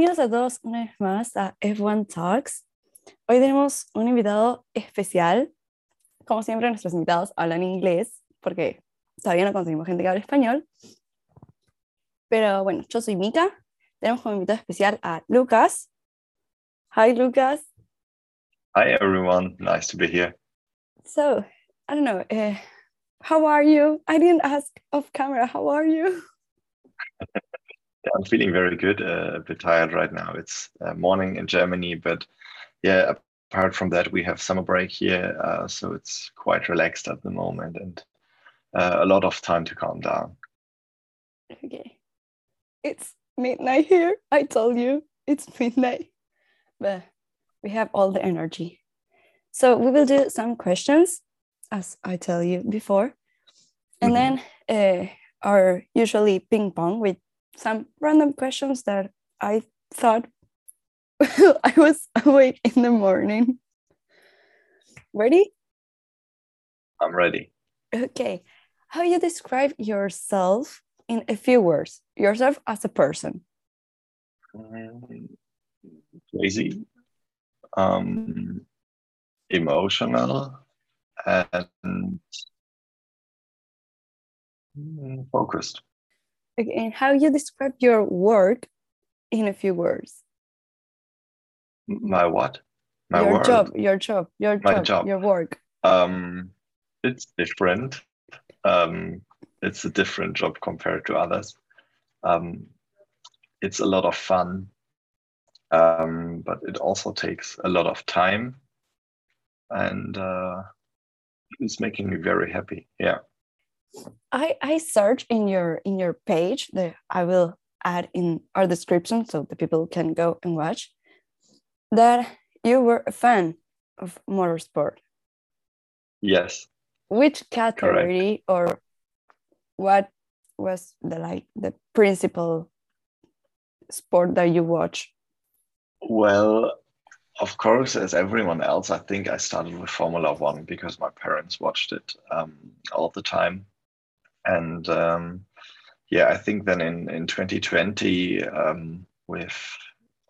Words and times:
Bienvenidos 0.00 0.24
a 0.24 0.30
todos 0.30 0.60
una 0.62 0.86
vez 0.86 0.94
más 0.98 1.36
a 1.36 1.58
F1 1.60 2.06
Talks. 2.06 2.66
Hoy 3.28 3.38
tenemos 3.38 3.86
un 3.92 4.08
invitado 4.08 4.64
especial. 4.72 5.52
Como 6.24 6.42
siempre, 6.42 6.70
nuestros 6.70 6.94
invitados 6.94 7.34
hablan 7.36 7.62
inglés 7.62 8.24
porque 8.40 8.82
todavía 9.22 9.44
no 9.44 9.52
conseguimos 9.52 9.86
gente 9.86 10.02
que 10.02 10.08
hable 10.08 10.20
español. 10.20 10.66
Pero 12.30 12.64
bueno, 12.64 12.82
yo 12.88 13.02
soy 13.02 13.14
Mika. 13.14 13.50
Tenemos 13.98 14.22
como 14.22 14.36
invitado 14.36 14.58
especial 14.58 14.98
a 15.02 15.22
Lucas. 15.28 15.90
Hi, 16.96 17.12
Lucas. 17.12 17.60
Hi, 18.74 18.92
everyone. 18.98 19.54
Nice 19.58 19.86
to 19.88 19.98
be 19.98 20.06
here. 20.06 20.34
So, 21.04 21.44
I 21.86 21.94
don't 21.94 22.04
know. 22.04 22.24
Uh, 22.30 22.56
how 23.20 23.46
are 23.46 23.62
you? 23.62 24.00
I 24.08 24.18
didn't 24.18 24.40
ask 24.44 24.80
off 24.92 25.12
camera. 25.12 25.46
How 25.46 25.68
are 25.68 25.86
you? 25.86 26.22
I'm 28.14 28.24
feeling 28.24 28.52
very 28.52 28.76
good. 28.76 29.02
Uh, 29.02 29.32
a 29.34 29.40
bit 29.40 29.60
tired 29.60 29.92
right 29.92 30.12
now. 30.12 30.32
It's 30.34 30.70
uh, 30.80 30.94
morning 30.94 31.36
in 31.36 31.46
Germany, 31.46 31.94
but 31.94 32.26
yeah, 32.82 33.12
apart 33.50 33.74
from 33.74 33.90
that, 33.90 34.10
we 34.12 34.22
have 34.22 34.40
summer 34.40 34.62
break 34.62 34.90
here, 34.90 35.38
uh, 35.42 35.68
so 35.68 35.92
it's 35.92 36.30
quite 36.36 36.68
relaxed 36.68 37.08
at 37.08 37.22
the 37.22 37.30
moment 37.30 37.76
and 37.76 38.02
uh, 38.74 38.98
a 39.00 39.06
lot 39.06 39.24
of 39.24 39.40
time 39.42 39.64
to 39.64 39.74
calm 39.74 40.00
down. 40.00 40.36
Okay. 41.64 41.98
It's 42.82 43.12
midnight 43.36 43.86
here. 43.86 44.16
I 44.30 44.44
told 44.44 44.78
you 44.78 45.04
it's 45.26 45.46
midnight, 45.58 46.10
but 46.78 47.02
we 47.62 47.70
have 47.70 47.90
all 47.92 48.12
the 48.12 48.22
energy. 48.24 48.80
So 49.50 49.76
we 49.76 49.90
will 49.90 50.06
do 50.06 50.30
some 50.30 50.56
questions, 50.56 51.20
as 51.70 51.96
I 52.04 52.16
tell 52.16 52.42
you 52.42 52.62
before, 52.62 53.14
and 54.00 54.14
mm-hmm. 54.14 54.36
then 54.68 55.08
uh, 55.08 55.10
are 55.42 55.82
usually 55.92 56.38
ping 56.38 56.70
pong 56.70 57.00
with 57.00 57.16
some 57.56 57.86
random 58.00 58.32
questions 58.32 58.82
that 58.84 59.10
I 59.40 59.62
thought 59.92 60.26
I 61.20 61.74
was 61.76 62.08
awake 62.24 62.60
in 62.64 62.82
the 62.82 62.90
morning. 62.90 63.58
Ready? 65.12 65.52
I'm 67.00 67.14
ready. 67.14 67.52
Okay. 67.94 68.42
How 68.88 69.02
you 69.02 69.18
describe 69.18 69.72
yourself 69.78 70.82
in 71.08 71.24
a 71.28 71.36
few 71.36 71.60
words? 71.60 72.00
Yourself 72.16 72.58
as 72.66 72.84
a 72.84 72.88
person. 72.88 73.42
Um, 74.54 75.28
crazy, 76.34 76.84
um, 77.76 78.66
emotional, 79.48 80.58
and 81.26 82.20
mm, 84.76 85.30
focused. 85.30 85.82
Okay, 86.60 86.72
and 86.74 86.92
how 86.92 87.12
you 87.12 87.30
describe 87.30 87.72
your 87.78 88.04
work 88.04 88.68
in 89.30 89.48
a 89.48 89.54
few 89.54 89.72
words? 89.72 90.22
My 91.88 92.26
what? 92.26 92.60
My 93.08 93.22
your 93.22 93.32
work. 93.32 93.46
job, 93.46 93.70
your 93.74 93.96
job, 93.96 94.28
your 94.38 94.60
My 94.62 94.74
job, 94.74 94.84
job. 94.84 95.06
your 95.06 95.18
work. 95.18 95.58
Um, 95.82 96.50
it's 97.02 97.32
different. 97.38 98.02
Um, 98.64 99.22
it's 99.62 99.84
a 99.86 99.90
different 99.90 100.36
job 100.36 100.60
compared 100.60 101.06
to 101.06 101.16
others. 101.16 101.56
Um, 102.22 102.66
it's 103.62 103.80
a 103.80 103.86
lot 103.86 104.04
of 104.04 104.14
fun, 104.14 104.68
um, 105.70 106.42
but 106.44 106.58
it 106.68 106.76
also 106.76 107.12
takes 107.12 107.58
a 107.64 107.68
lot 107.68 107.86
of 107.86 108.04
time, 108.04 108.56
and 109.70 110.16
uh, 110.18 110.62
it's 111.58 111.80
making 111.80 112.10
me 112.10 112.16
very 112.16 112.52
happy. 112.52 112.86
Yeah. 112.98 113.18
I 114.32 114.56
I 114.62 114.78
search 114.78 115.26
in 115.28 115.48
your 115.48 115.80
in 115.84 115.98
your 115.98 116.14
page 116.26 116.68
that 116.72 116.94
I 117.08 117.24
will 117.24 117.58
add 117.84 118.08
in 118.14 118.40
our 118.54 118.66
description 118.66 119.24
so 119.24 119.46
the 119.48 119.56
people 119.56 119.86
can 119.86 120.14
go 120.14 120.38
and 120.42 120.54
watch 120.54 120.92
that 121.90 122.28
you 122.62 122.80
were 122.80 123.02
a 123.06 123.12
fan 123.12 123.54
of 123.98 124.18
motorsport. 124.28 124.98
Yes. 126.20 126.66
Which 127.08 127.48
category 127.50 128.42
Correct. 128.46 128.70
or 128.70 128.80
what 129.76 130.10
was 130.58 130.94
the 131.02 131.18
like 131.18 131.46
the 131.56 131.74
principal 131.94 132.70
sport 133.90 134.34
that 134.36 134.50
you 134.50 134.62
watch? 134.62 135.12
Well, 136.02 136.78
of 137.40 137.56
course, 137.56 137.96
as 137.96 138.14
everyone 138.14 138.62
else, 138.62 138.90
I 138.90 138.98
think 138.98 139.28
I 139.28 139.38
started 139.38 139.78
with 139.78 139.90
Formula 139.90 140.34
One 140.34 140.64
because 140.64 141.00
my 141.00 141.10
parents 141.10 141.58
watched 141.58 141.92
it 141.92 142.14
um, 142.30 142.52
all 142.92 143.08
the 143.08 143.22
time 143.22 143.66
and 144.56 144.88
um, 144.88 145.44
yeah, 146.10 146.28
I 146.28 146.36
think 146.36 146.64
then 146.64 146.80
in 146.80 147.08
in 147.10 147.26
2020 147.26 148.44
um, 148.44 149.06
with 149.26 149.78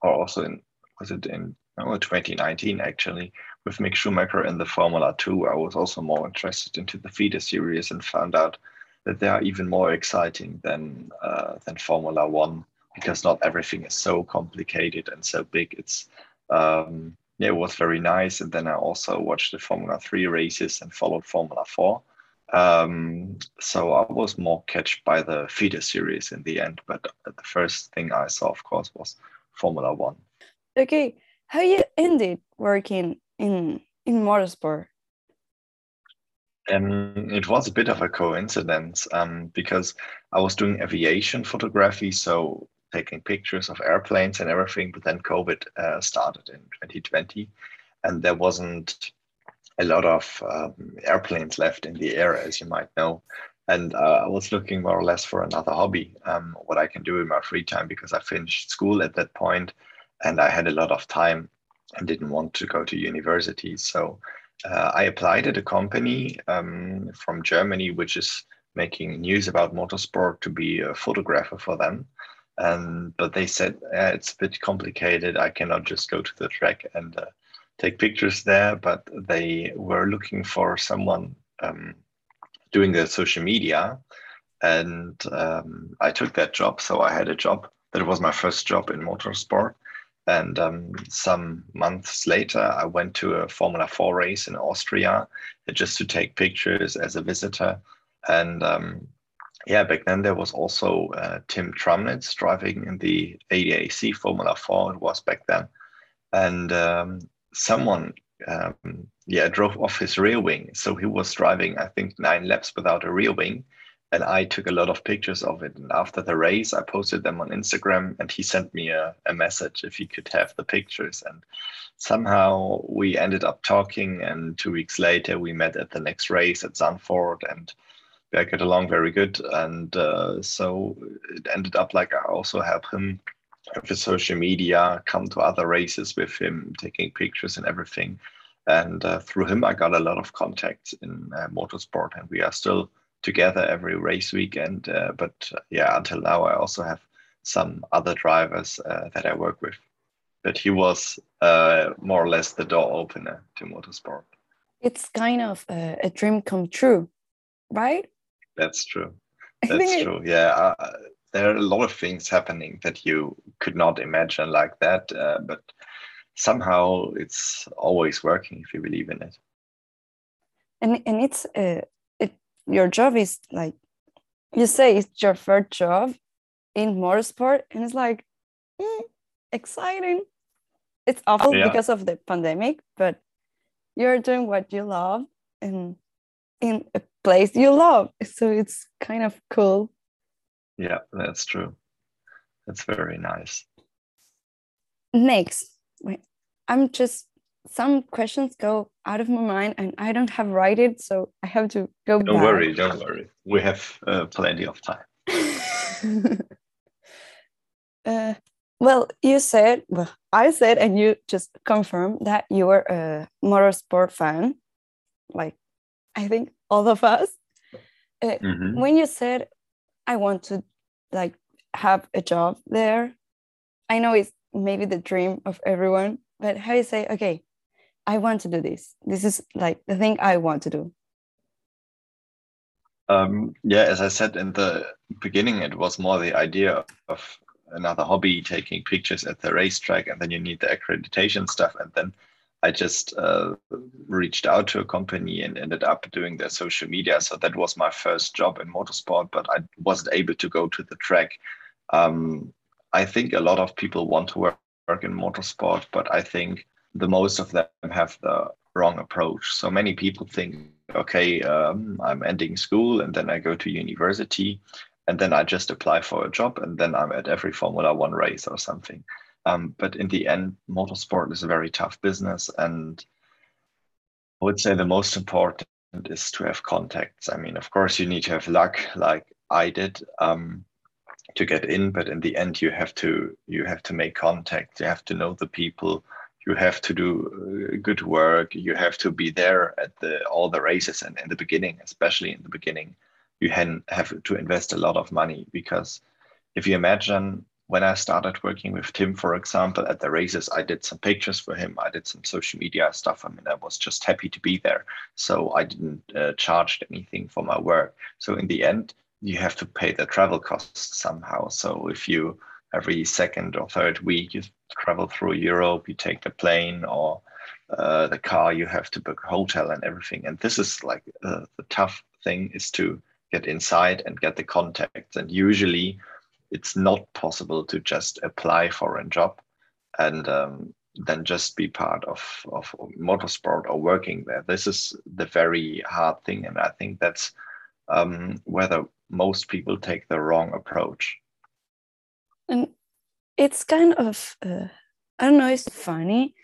or 0.02 0.12
also 0.12 0.44
in 0.44 0.60
was 0.98 1.10
it 1.10 1.26
in 1.26 1.56
oh, 1.78 1.96
2019 1.96 2.80
actually 2.80 3.32
with 3.64 3.78
Mick 3.78 3.94
Schumacher 3.94 4.44
in 4.46 4.58
the 4.58 4.64
Formula 4.64 5.14
2, 5.18 5.46
I 5.46 5.54
was 5.54 5.76
also 5.76 6.00
more 6.00 6.26
interested 6.26 6.78
into 6.78 6.96
the 6.96 7.08
feeder 7.10 7.40
series 7.40 7.90
and 7.90 8.04
found 8.04 8.34
out 8.34 8.56
that 9.04 9.18
they 9.18 9.28
are 9.28 9.42
even 9.42 9.68
more 9.68 9.92
exciting 9.92 10.60
than 10.62 11.10
uh, 11.22 11.54
than 11.64 11.76
Formula 11.76 12.28
One 12.28 12.64
because 12.94 13.24
not 13.24 13.38
everything 13.42 13.84
is 13.84 13.94
so 13.94 14.22
complicated 14.22 15.08
and 15.08 15.24
so 15.24 15.44
big. 15.44 15.74
It's 15.78 16.08
um, 16.50 17.16
yeah, 17.38 17.48
it 17.48 17.56
was 17.56 17.74
very 17.76 18.00
nice. 18.00 18.40
And 18.40 18.52
then 18.52 18.66
I 18.66 18.74
also 18.74 19.18
watched 19.18 19.52
the 19.52 19.58
Formula 19.58 19.98
Three 19.98 20.26
races 20.26 20.82
and 20.82 20.92
followed 20.92 21.24
Formula 21.24 21.64
Four. 21.66 22.02
Um, 22.52 23.38
so 23.60 23.92
I 23.92 24.12
was 24.12 24.38
more 24.38 24.64
catched 24.66 25.04
by 25.04 25.22
the 25.22 25.46
feeder 25.48 25.80
series 25.80 26.32
in 26.32 26.42
the 26.42 26.60
end, 26.60 26.80
but 26.86 27.06
the 27.24 27.42
first 27.44 27.92
thing 27.94 28.12
I 28.12 28.26
saw, 28.26 28.48
of 28.48 28.64
course, 28.64 28.90
was 28.94 29.16
Formula 29.52 29.94
One. 29.94 30.16
Okay, 30.76 31.16
how 31.46 31.60
you 31.60 31.82
ended 31.96 32.40
working 32.58 33.20
in 33.38 33.80
in 34.06 34.22
motorsport? 34.22 34.86
Um, 36.70 37.30
it 37.30 37.48
was 37.48 37.66
a 37.66 37.72
bit 37.72 37.88
of 37.88 38.02
a 38.02 38.08
coincidence 38.08 39.08
um, 39.12 39.48
because 39.48 39.94
I 40.32 40.40
was 40.40 40.54
doing 40.54 40.80
aviation 40.80 41.44
photography, 41.44 42.12
so 42.12 42.68
taking 42.92 43.20
pictures 43.20 43.68
of 43.68 43.80
airplanes 43.80 44.40
and 44.40 44.50
everything. 44.50 44.92
But 44.92 45.04
then 45.04 45.20
COVID 45.20 45.64
uh, 45.76 46.00
started 46.00 46.48
in 46.48 46.60
2020, 46.82 47.48
and 48.04 48.22
there 48.22 48.34
wasn't 48.34 49.12
a 49.80 49.84
lot 49.84 50.04
of 50.04 50.42
um, 50.48 50.96
airplanes 51.04 51.58
left 51.58 51.86
in 51.86 51.94
the 51.94 52.14
air, 52.14 52.36
as 52.36 52.60
you 52.60 52.66
might 52.66 52.88
know. 52.96 53.22
And 53.66 53.94
uh, 53.94 54.22
I 54.24 54.28
was 54.28 54.52
looking 54.52 54.82
more 54.82 54.98
or 54.98 55.04
less 55.04 55.24
for 55.24 55.42
another 55.42 55.72
hobby, 55.72 56.14
um, 56.26 56.56
what 56.66 56.78
I 56.78 56.86
can 56.86 57.02
do 57.02 57.20
in 57.20 57.28
my 57.28 57.40
free 57.40 57.64
time, 57.64 57.88
because 57.88 58.12
I 58.12 58.20
finished 58.20 58.70
school 58.70 59.02
at 59.02 59.14
that 59.14 59.32
point 59.34 59.72
and 60.24 60.40
I 60.40 60.50
had 60.50 60.68
a 60.68 60.72
lot 60.72 60.90
of 60.90 61.06
time 61.06 61.48
and 61.96 62.06
didn't 62.06 62.30
want 62.30 62.52
to 62.54 62.66
go 62.66 62.84
to 62.84 62.96
university. 62.96 63.76
So 63.76 64.18
uh, 64.64 64.90
I 64.94 65.04
applied 65.04 65.46
at 65.46 65.56
a 65.56 65.62
company 65.62 66.38
um, 66.46 67.10
from 67.14 67.42
Germany, 67.42 67.90
which 67.90 68.16
is 68.16 68.44
making 68.74 69.20
news 69.20 69.48
about 69.48 69.74
motorsport 69.74 70.40
to 70.40 70.50
be 70.50 70.80
a 70.80 70.94
photographer 70.94 71.58
for 71.58 71.76
them. 71.76 72.06
And 72.58 73.16
but 73.16 73.32
they 73.32 73.46
said 73.46 73.78
it's 73.92 74.32
a 74.32 74.36
bit 74.36 74.60
complicated. 74.60 75.38
I 75.38 75.48
cannot 75.48 75.84
just 75.84 76.10
go 76.10 76.20
to 76.20 76.32
the 76.36 76.48
track 76.48 76.84
and 76.94 77.16
uh, 77.16 77.26
take 77.80 77.98
pictures 77.98 78.44
there, 78.44 78.76
but 78.76 79.08
they 79.12 79.72
were 79.74 80.06
looking 80.06 80.44
for 80.44 80.76
someone 80.76 81.34
um, 81.62 81.94
doing 82.72 82.92
the 82.92 83.06
social 83.06 83.42
media. 83.42 83.98
And 84.62 85.20
um, 85.32 85.96
I 86.00 86.10
took 86.10 86.34
that 86.34 86.52
job. 86.52 86.80
So 86.80 87.00
I 87.00 87.12
had 87.12 87.28
a 87.28 87.34
job 87.34 87.68
that 87.92 88.06
was 88.06 88.20
my 88.20 88.30
first 88.30 88.66
job 88.66 88.90
in 88.90 89.00
motorsport. 89.00 89.74
And 90.26 90.58
um, 90.58 90.92
some 91.08 91.64
months 91.72 92.26
later, 92.26 92.60
I 92.60 92.84
went 92.84 93.14
to 93.14 93.34
a 93.36 93.48
Formula 93.48 93.88
4 93.88 94.14
race 94.14 94.46
in 94.46 94.56
Austria 94.56 95.26
just 95.72 95.96
to 95.98 96.04
take 96.04 96.36
pictures 96.36 96.96
as 96.96 97.16
a 97.16 97.22
visitor. 97.22 97.80
And 98.28 98.62
um, 98.62 99.08
yeah, 99.66 99.84
back 99.84 100.04
then 100.04 100.20
there 100.20 100.34
was 100.34 100.52
also 100.52 101.08
uh, 101.14 101.40
Tim 101.48 101.72
Tramnitz 101.72 102.34
driving 102.34 102.84
in 102.86 102.98
the 102.98 103.38
ADAC 103.50 104.14
Formula 104.14 104.54
4. 104.54 104.94
It 104.94 105.00
was 105.00 105.20
back 105.20 105.46
then. 105.46 105.66
And 106.32 106.70
um, 106.72 107.20
someone 107.52 108.14
um, 108.46 109.06
yeah 109.26 109.48
drove 109.48 109.76
off 109.78 109.98
his 109.98 110.18
rear 110.18 110.40
wing. 110.40 110.70
So 110.74 110.94
he 110.94 111.06
was 111.06 111.32
driving 111.32 111.78
i 111.78 111.86
think 111.86 112.18
nine 112.18 112.46
laps 112.46 112.72
without 112.76 113.04
a 113.04 113.12
rear 113.12 113.32
wing. 113.32 113.64
And 114.12 114.24
i 114.24 114.44
took 114.44 114.66
a 114.66 114.72
lot 114.72 114.88
of 114.88 115.04
pictures 115.04 115.42
of 115.42 115.62
it. 115.62 115.76
And 115.76 115.90
after 115.92 116.22
the 116.22 116.36
race 116.36 116.72
i 116.72 116.82
posted 116.82 117.22
them 117.22 117.40
on 117.40 117.50
instagram 117.50 118.16
and 118.18 118.30
he 118.30 118.42
sent 118.42 118.72
me 118.74 118.88
a, 118.90 119.14
a 119.26 119.34
message 119.34 119.84
if 119.84 119.96
he 119.96 120.06
could 120.06 120.28
have 120.28 120.54
the 120.56 120.64
pictures. 120.64 121.22
And 121.26 121.42
somehow 121.96 122.80
we 122.88 123.18
ended 123.18 123.44
up 123.44 123.62
talking 123.62 124.22
and 124.22 124.58
two 124.58 124.72
weeks 124.72 124.98
later 124.98 125.38
we 125.38 125.52
met 125.52 125.76
at 125.76 125.90
the 125.90 126.00
next 126.00 126.30
race 126.30 126.64
at 126.64 126.74
Zandvoort 126.74 127.40
and 127.50 127.72
I 128.32 128.44
got 128.44 128.60
along 128.60 128.88
very 128.88 129.10
good. 129.10 129.40
And 129.40 129.94
uh, 129.96 130.40
so 130.40 130.96
it 131.34 131.46
ended 131.52 131.76
up 131.76 131.94
like 131.94 132.14
i 132.14 132.24
also 132.32 132.60
help 132.60 132.84
him 132.92 133.20
with 133.88 133.98
social 133.98 134.36
media, 134.36 135.02
come 135.06 135.28
to 135.28 135.40
other 135.40 135.66
races 135.66 136.16
with 136.16 136.36
him, 136.38 136.72
taking 136.78 137.10
pictures 137.12 137.56
and 137.56 137.66
everything. 137.66 138.18
And 138.66 139.04
uh, 139.04 139.20
through 139.20 139.46
him, 139.46 139.64
I 139.64 139.72
got 139.74 139.94
a 139.94 140.00
lot 140.00 140.18
of 140.18 140.32
contacts 140.32 140.92
in 141.02 141.30
uh, 141.36 141.48
motorsport, 141.48 142.10
and 142.18 142.28
we 142.30 142.40
are 142.40 142.52
still 142.52 142.90
together 143.22 143.64
every 143.66 143.96
race 143.96 144.32
weekend. 144.32 144.88
Uh, 144.88 145.12
but 145.16 145.50
uh, 145.54 145.60
yeah, 145.70 145.96
until 145.96 146.20
now, 146.20 146.44
I 146.44 146.54
also 146.54 146.82
have 146.82 147.00
some 147.42 147.84
other 147.92 148.14
drivers 148.14 148.78
uh, 148.80 149.08
that 149.14 149.26
I 149.26 149.34
work 149.34 149.62
with. 149.62 149.74
But 150.42 150.56
he 150.56 150.70
was 150.70 151.18
uh, 151.40 151.90
more 152.00 152.22
or 152.24 152.28
less 152.28 152.52
the 152.52 152.64
door 152.64 152.92
opener 152.92 153.42
to 153.56 153.64
motorsport. 153.64 154.22
It's 154.80 155.08
kind 155.10 155.42
of 155.42 155.64
a, 155.68 155.98
a 156.02 156.10
dream 156.10 156.40
come 156.40 156.68
true, 156.68 157.08
right? 157.70 158.08
That's 158.56 158.84
true. 158.84 159.12
That's 159.68 160.02
true. 160.02 160.22
Yeah, 160.24 160.74
uh, 160.78 160.92
there 161.32 161.50
are 161.50 161.56
a 161.56 161.62
lot 161.62 161.84
of 161.84 161.92
things 161.92 162.28
happening 162.28 162.80
that 162.82 163.04
you 163.06 163.36
could 163.58 163.76
not 163.76 164.00
imagine 164.00 164.50
like 164.50 164.78
that, 164.80 165.12
uh, 165.12 165.38
but 165.46 165.62
somehow 166.34 167.10
it's 167.16 167.68
always 167.76 168.24
working 168.24 168.62
if 168.64 168.74
you 168.74 168.80
believe 168.80 169.10
in 169.10 169.22
it. 169.22 169.36
And 170.80 171.02
and 171.06 171.20
it's 171.20 171.46
uh, 171.54 171.82
it 172.18 172.34
your 172.66 172.88
job 172.88 173.16
is 173.16 173.38
like 173.52 173.74
you 174.54 174.66
say 174.66 174.96
it's 174.96 175.22
your 175.22 175.34
first 175.34 175.70
job 175.70 176.14
in 176.74 176.96
motorsport, 176.96 177.62
and 177.70 177.84
it's 177.84 177.94
like 177.94 178.24
mm, 178.80 179.00
exciting. 179.52 180.22
It's 181.06 181.22
awful 181.26 181.54
yeah. 181.54 181.68
because 181.68 181.88
of 181.88 182.06
the 182.06 182.16
pandemic, 182.16 182.80
but 182.96 183.20
you're 183.96 184.18
doing 184.18 184.46
what 184.46 184.72
you 184.72 184.84
love 184.84 185.24
and 185.60 185.96
in 186.60 186.84
a 186.94 187.00
place 187.24 187.54
you 187.56 187.70
love. 187.70 188.10
So 188.22 188.50
it's 188.50 188.86
kind 189.00 189.22
of 189.22 189.40
cool. 189.50 189.90
Yeah, 190.80 191.00
that's 191.12 191.44
true. 191.44 191.74
That's 192.66 192.84
very 192.84 193.18
nice. 193.18 193.66
Next, 195.12 195.76
wait, 196.02 196.20
I'm 196.68 196.88
just 196.88 197.26
some 197.68 198.02
questions 198.04 198.56
go 198.56 198.90
out 199.04 199.20
of 199.20 199.28
my 199.28 199.42
mind 199.42 199.74
and 199.76 199.94
I 199.98 200.12
don't 200.12 200.30
have 200.30 200.48
write 200.48 200.78
it, 200.78 201.02
so 201.02 201.32
I 201.42 201.48
have 201.48 201.68
to 201.70 201.90
go. 202.06 202.22
Don't 202.22 202.36
back. 202.36 202.44
worry, 202.44 202.72
don't 202.72 202.98
worry. 202.98 203.28
We 203.44 203.60
have 203.60 203.98
uh, 204.06 204.24
plenty 204.26 204.64
of 204.64 204.80
time. 204.80 205.04
uh, 208.06 208.34
well, 208.78 209.08
you 209.20 209.38
said, 209.38 209.82
well, 209.88 210.10
I 210.32 210.50
said, 210.50 210.78
and 210.78 210.98
you 210.98 211.16
just 211.28 211.50
confirmed 211.66 212.20
that 212.22 212.46
you 212.48 212.68
were 212.68 212.86
a 212.88 213.28
motorsport 213.44 214.12
fan, 214.12 214.54
like 215.34 215.56
I 216.16 216.26
think 216.26 216.52
all 216.70 216.88
of 216.88 217.04
us. 217.04 217.28
Uh, 218.22 218.38
mm-hmm. 218.42 218.80
When 218.80 218.96
you 218.96 219.04
said, 219.06 219.48
I 220.06 220.16
want 220.16 220.44
to 220.44 220.64
like 221.12 221.34
have 221.74 222.08
a 222.14 222.22
job 222.22 222.58
there, 222.66 223.14
I 223.88 223.98
know 223.98 224.14
it's 224.14 224.32
maybe 224.52 224.84
the 224.84 224.98
dream 224.98 225.42
of 225.44 225.60
everyone, 225.64 226.18
but 226.38 226.56
how 226.56 226.74
you 226.74 226.82
say, 226.82 227.06
okay, 227.10 227.42
I 228.06 228.18
want 228.18 228.42
to 228.42 228.48
do 228.48 228.60
this. 228.60 228.94
This 229.04 229.24
is 229.24 229.42
like 229.54 229.80
the 229.86 229.96
thing 229.96 230.18
I 230.20 230.38
want 230.38 230.62
to 230.64 230.70
do. 230.70 230.92
Um, 233.08 233.54
yeah, 233.64 233.82
as 233.82 234.00
I 234.00 234.08
said 234.08 234.36
in 234.36 234.52
the 234.52 234.86
beginning, 235.20 235.58
it 235.58 235.76
was 235.76 235.98
more 235.98 236.18
the 236.18 236.34
idea 236.34 236.84
of 237.08 237.38
another 237.72 238.04
hobby, 238.04 238.42
taking 238.42 238.84
pictures 238.84 239.24
at 239.24 239.40
the 239.40 239.52
racetrack, 239.52 240.06
and 240.06 240.20
then 240.20 240.30
you 240.30 240.38
need 240.38 240.60
the 240.60 240.68
accreditation 240.68 241.48
stuff. 241.48 241.74
And 241.80 241.90
then 241.94 242.12
I 242.62 242.70
just 242.70 243.16
uh, 243.16 243.54
reached 244.06 244.46
out 244.46 244.68
to 244.68 244.80
a 244.80 244.84
company 244.84 245.42
and 245.42 245.56
ended 245.56 245.82
up 245.82 246.10
doing 246.10 246.36
their 246.36 246.50
social 246.50 246.88
media. 246.88 247.20
So 247.20 247.36
that 247.36 247.56
was 247.56 247.76
my 247.76 247.90
first 247.90 248.34
job 248.34 248.60
in 248.60 248.72
motorsport, 248.72 249.30
but 249.32 249.46
I 249.50 249.62
wasn't 249.78 250.14
able 250.14 250.34
to 250.34 250.48
go 250.48 250.68
to 250.68 250.82
the 250.82 250.96
track. 250.96 251.38
Um, 251.92 252.52
I 252.92 253.04
think 253.04 253.32
a 253.32 253.40
lot 253.40 253.58
of 253.58 253.76
people 253.76 254.08
want 254.08 254.28
to 254.30 254.38
work, 254.38 254.58
work 254.88 255.04
in 255.04 255.12
motorsport, 255.12 255.86
but 255.92 256.12
I 256.14 256.20
think 256.20 256.66
the 256.94 257.08
most 257.08 257.38
of 257.38 257.50
them 257.50 257.66
have 257.90 258.18
the 258.20 258.48
wrong 258.74 258.98
approach. 258.98 259.52
So 259.52 259.70
many 259.70 259.94
people 259.94 260.26
think, 260.26 260.56
okay, 260.94 261.40
um, 261.42 262.00
I'm 262.04 262.22
ending 262.22 262.56
school 262.56 263.00
and 263.00 263.14
then 263.14 263.30
I 263.30 263.38
go 263.38 263.54
to 263.54 263.70
university 263.70 264.60
and 265.06 265.18
then 265.18 265.32
I 265.32 265.42
just 265.42 265.70
apply 265.70 266.02
for 266.02 266.24
a 266.24 266.30
job, 266.30 266.58
and 266.58 266.78
then 266.78 266.94
I'm 266.94 267.10
at 267.10 267.26
every 267.26 267.52
Formula 267.52 267.92
One 267.92 268.12
race 268.12 268.46
or 268.46 268.56
something. 268.58 269.02
Um, 269.46 269.74
but 269.78 269.96
in 269.96 270.08
the 270.08 270.28
end, 270.28 270.56
motorsport 270.68 271.32
is 271.32 271.42
a 271.42 271.48
very 271.48 271.70
tough 271.70 272.00
business, 272.00 272.50
and 272.58 273.04
I 274.40 274.44
would 274.44 274.60
say 274.60 274.74
the 274.74 274.84
most 274.84 275.16
important 275.16 275.66
is 276.06 276.30
to 276.32 276.44
have 276.44 276.62
contacts. 276.62 277.28
I 277.28 277.36
mean, 277.36 277.56
of 277.56 277.70
course, 277.70 277.98
you 277.98 278.06
need 278.06 278.24
to 278.24 278.32
have 278.32 278.48
luck, 278.48 278.78
like 278.96 279.24
I 279.50 279.70
did, 279.70 280.02
um, 280.18 280.64
to 281.36 281.46
get 281.46 281.64
in. 281.64 281.90
But 281.90 282.08
in 282.08 282.20
the 282.20 282.36
end, 282.36 282.60
you 282.60 282.70
have 282.70 282.94
to 282.96 283.36
you 283.46 283.64
have 283.64 283.82
to 283.84 283.94
make 283.94 284.14
contact. 284.14 284.80
You 284.80 284.86
have 284.86 285.04
to 285.06 285.14
know 285.14 285.34
the 285.34 285.46
people. 285.46 286.04
You 286.46 286.54
have 286.54 286.80
to 286.82 286.94
do 286.94 287.70
uh, 287.72 287.76
good 287.82 288.02
work. 288.02 288.54
You 288.54 288.74
have 288.74 288.98
to 288.98 289.10
be 289.10 289.30
there 289.30 289.78
at 289.80 289.98
the 290.00 290.24
all 290.26 290.50
the 290.50 290.60
races 290.62 291.02
and 291.02 291.18
in 291.18 291.28
the 291.28 291.36
beginning, 291.36 291.78
especially 291.82 292.32
in 292.32 292.42
the 292.42 292.48
beginning 292.48 292.94
you 293.40 293.48
have 293.48 294.22
to 294.22 294.34
invest 294.34 294.72
a 294.72 294.78
lot 294.78 294.96
of 294.96 295.10
money 295.10 295.46
because 295.50 296.02
if 296.54 296.66
you 296.66 296.74
imagine 296.74 297.44
when 297.70 297.84
I 297.84 297.94
started 297.94 298.42
working 298.42 298.72
with 298.72 298.92
Tim, 298.92 299.14
for 299.14 299.36
example, 299.36 299.86
at 299.86 300.00
the 300.00 300.10
races, 300.10 300.48
I 300.52 300.62
did 300.62 300.84
some 300.84 300.98
pictures 300.98 301.38
for 301.38 301.54
him. 301.54 301.78
I 301.78 301.88
did 301.88 302.04
some 302.04 302.24
social 302.24 302.58
media 302.58 302.92
stuff. 302.92 303.24
I 303.24 303.28
mean, 303.28 303.46
I 303.48 303.54
was 303.54 303.78
just 303.78 304.02
happy 304.02 304.28
to 304.28 304.40
be 304.40 304.58
there. 304.58 304.84
So 305.14 305.52
I 305.52 305.62
didn't 305.64 306.02
uh, 306.16 306.32
charge 306.32 306.82
anything 306.90 307.28
for 307.28 307.44
my 307.44 307.60
work. 307.60 307.94
So 308.18 308.34
in 308.34 308.48
the 308.48 308.64
end, 308.64 308.92
you 309.22 309.38
have 309.38 309.54
to 309.56 309.66
pay 309.66 309.92
the 309.92 310.04
travel 310.04 310.40
costs 310.40 310.98
somehow. 310.98 311.46
So 311.48 311.86
if 311.86 312.08
you 312.08 312.40
every 312.74 313.04
second 313.04 313.56
or 313.56 313.68
third 313.68 314.00
week 314.00 314.34
you 314.34 314.42
travel 314.76 315.06
through 315.06 315.34
Europe, 315.34 315.88
you 315.88 315.94
take 315.94 316.22
the 316.22 316.30
plane 316.30 316.84
or 316.84 317.20
uh, 317.70 318.08
the 318.08 318.18
car, 318.18 318.52
you 318.52 318.66
have 318.66 318.90
to 318.90 319.00
book 319.00 319.22
a 319.24 319.28
hotel 319.28 319.70
and 319.70 319.84
everything. 319.84 320.26
And 320.26 320.38
this 320.38 320.58
is 320.58 320.82
like 320.82 321.04
uh, 321.22 321.42
the 321.56 321.64
tough 321.68 322.02
thing 322.24 322.50
is 322.52 322.72
to 322.72 323.00
get 323.30 323.46
inside 323.46 324.02
and 324.06 324.20
get 324.20 324.34
the 324.34 324.42
contacts. 324.42 325.14
And 325.14 325.30
usually 325.30 326.00
it's 326.50 326.76
not 326.76 327.12
possible 327.14 327.64
to 327.64 327.80
just 327.80 328.18
apply 328.22 328.70
for 328.70 328.98
a 328.98 329.08
job 329.08 329.40
and 329.98 330.28
um, 330.28 330.74
then 330.94 331.24
just 331.24 331.56
be 331.56 331.68
part 331.68 332.04
of, 332.04 332.20
of 332.52 332.74
motorsport 333.00 333.68
or 333.68 333.80
working 333.80 334.24
there. 334.26 334.44
This 334.46 334.66
is 334.66 334.96
the 335.14 335.26
very 335.26 335.82
hard 335.86 336.22
thing. 336.24 336.46
And 336.46 336.58
I 336.58 336.70
think 336.78 337.00
that's 337.00 337.32
um, 337.88 338.40
whether 338.44 338.84
most 339.10 339.48
people 339.48 339.76
take 339.76 340.08
the 340.08 340.20
wrong 340.20 340.52
approach. 340.54 341.16
And 342.48 342.68
it's 343.36 343.64
kind 343.64 343.94
of, 343.94 344.36
uh, 344.44 344.66
I 345.18 345.26
don't 345.26 345.38
know, 345.38 345.48
it's 345.48 345.68
funny, 345.68 346.34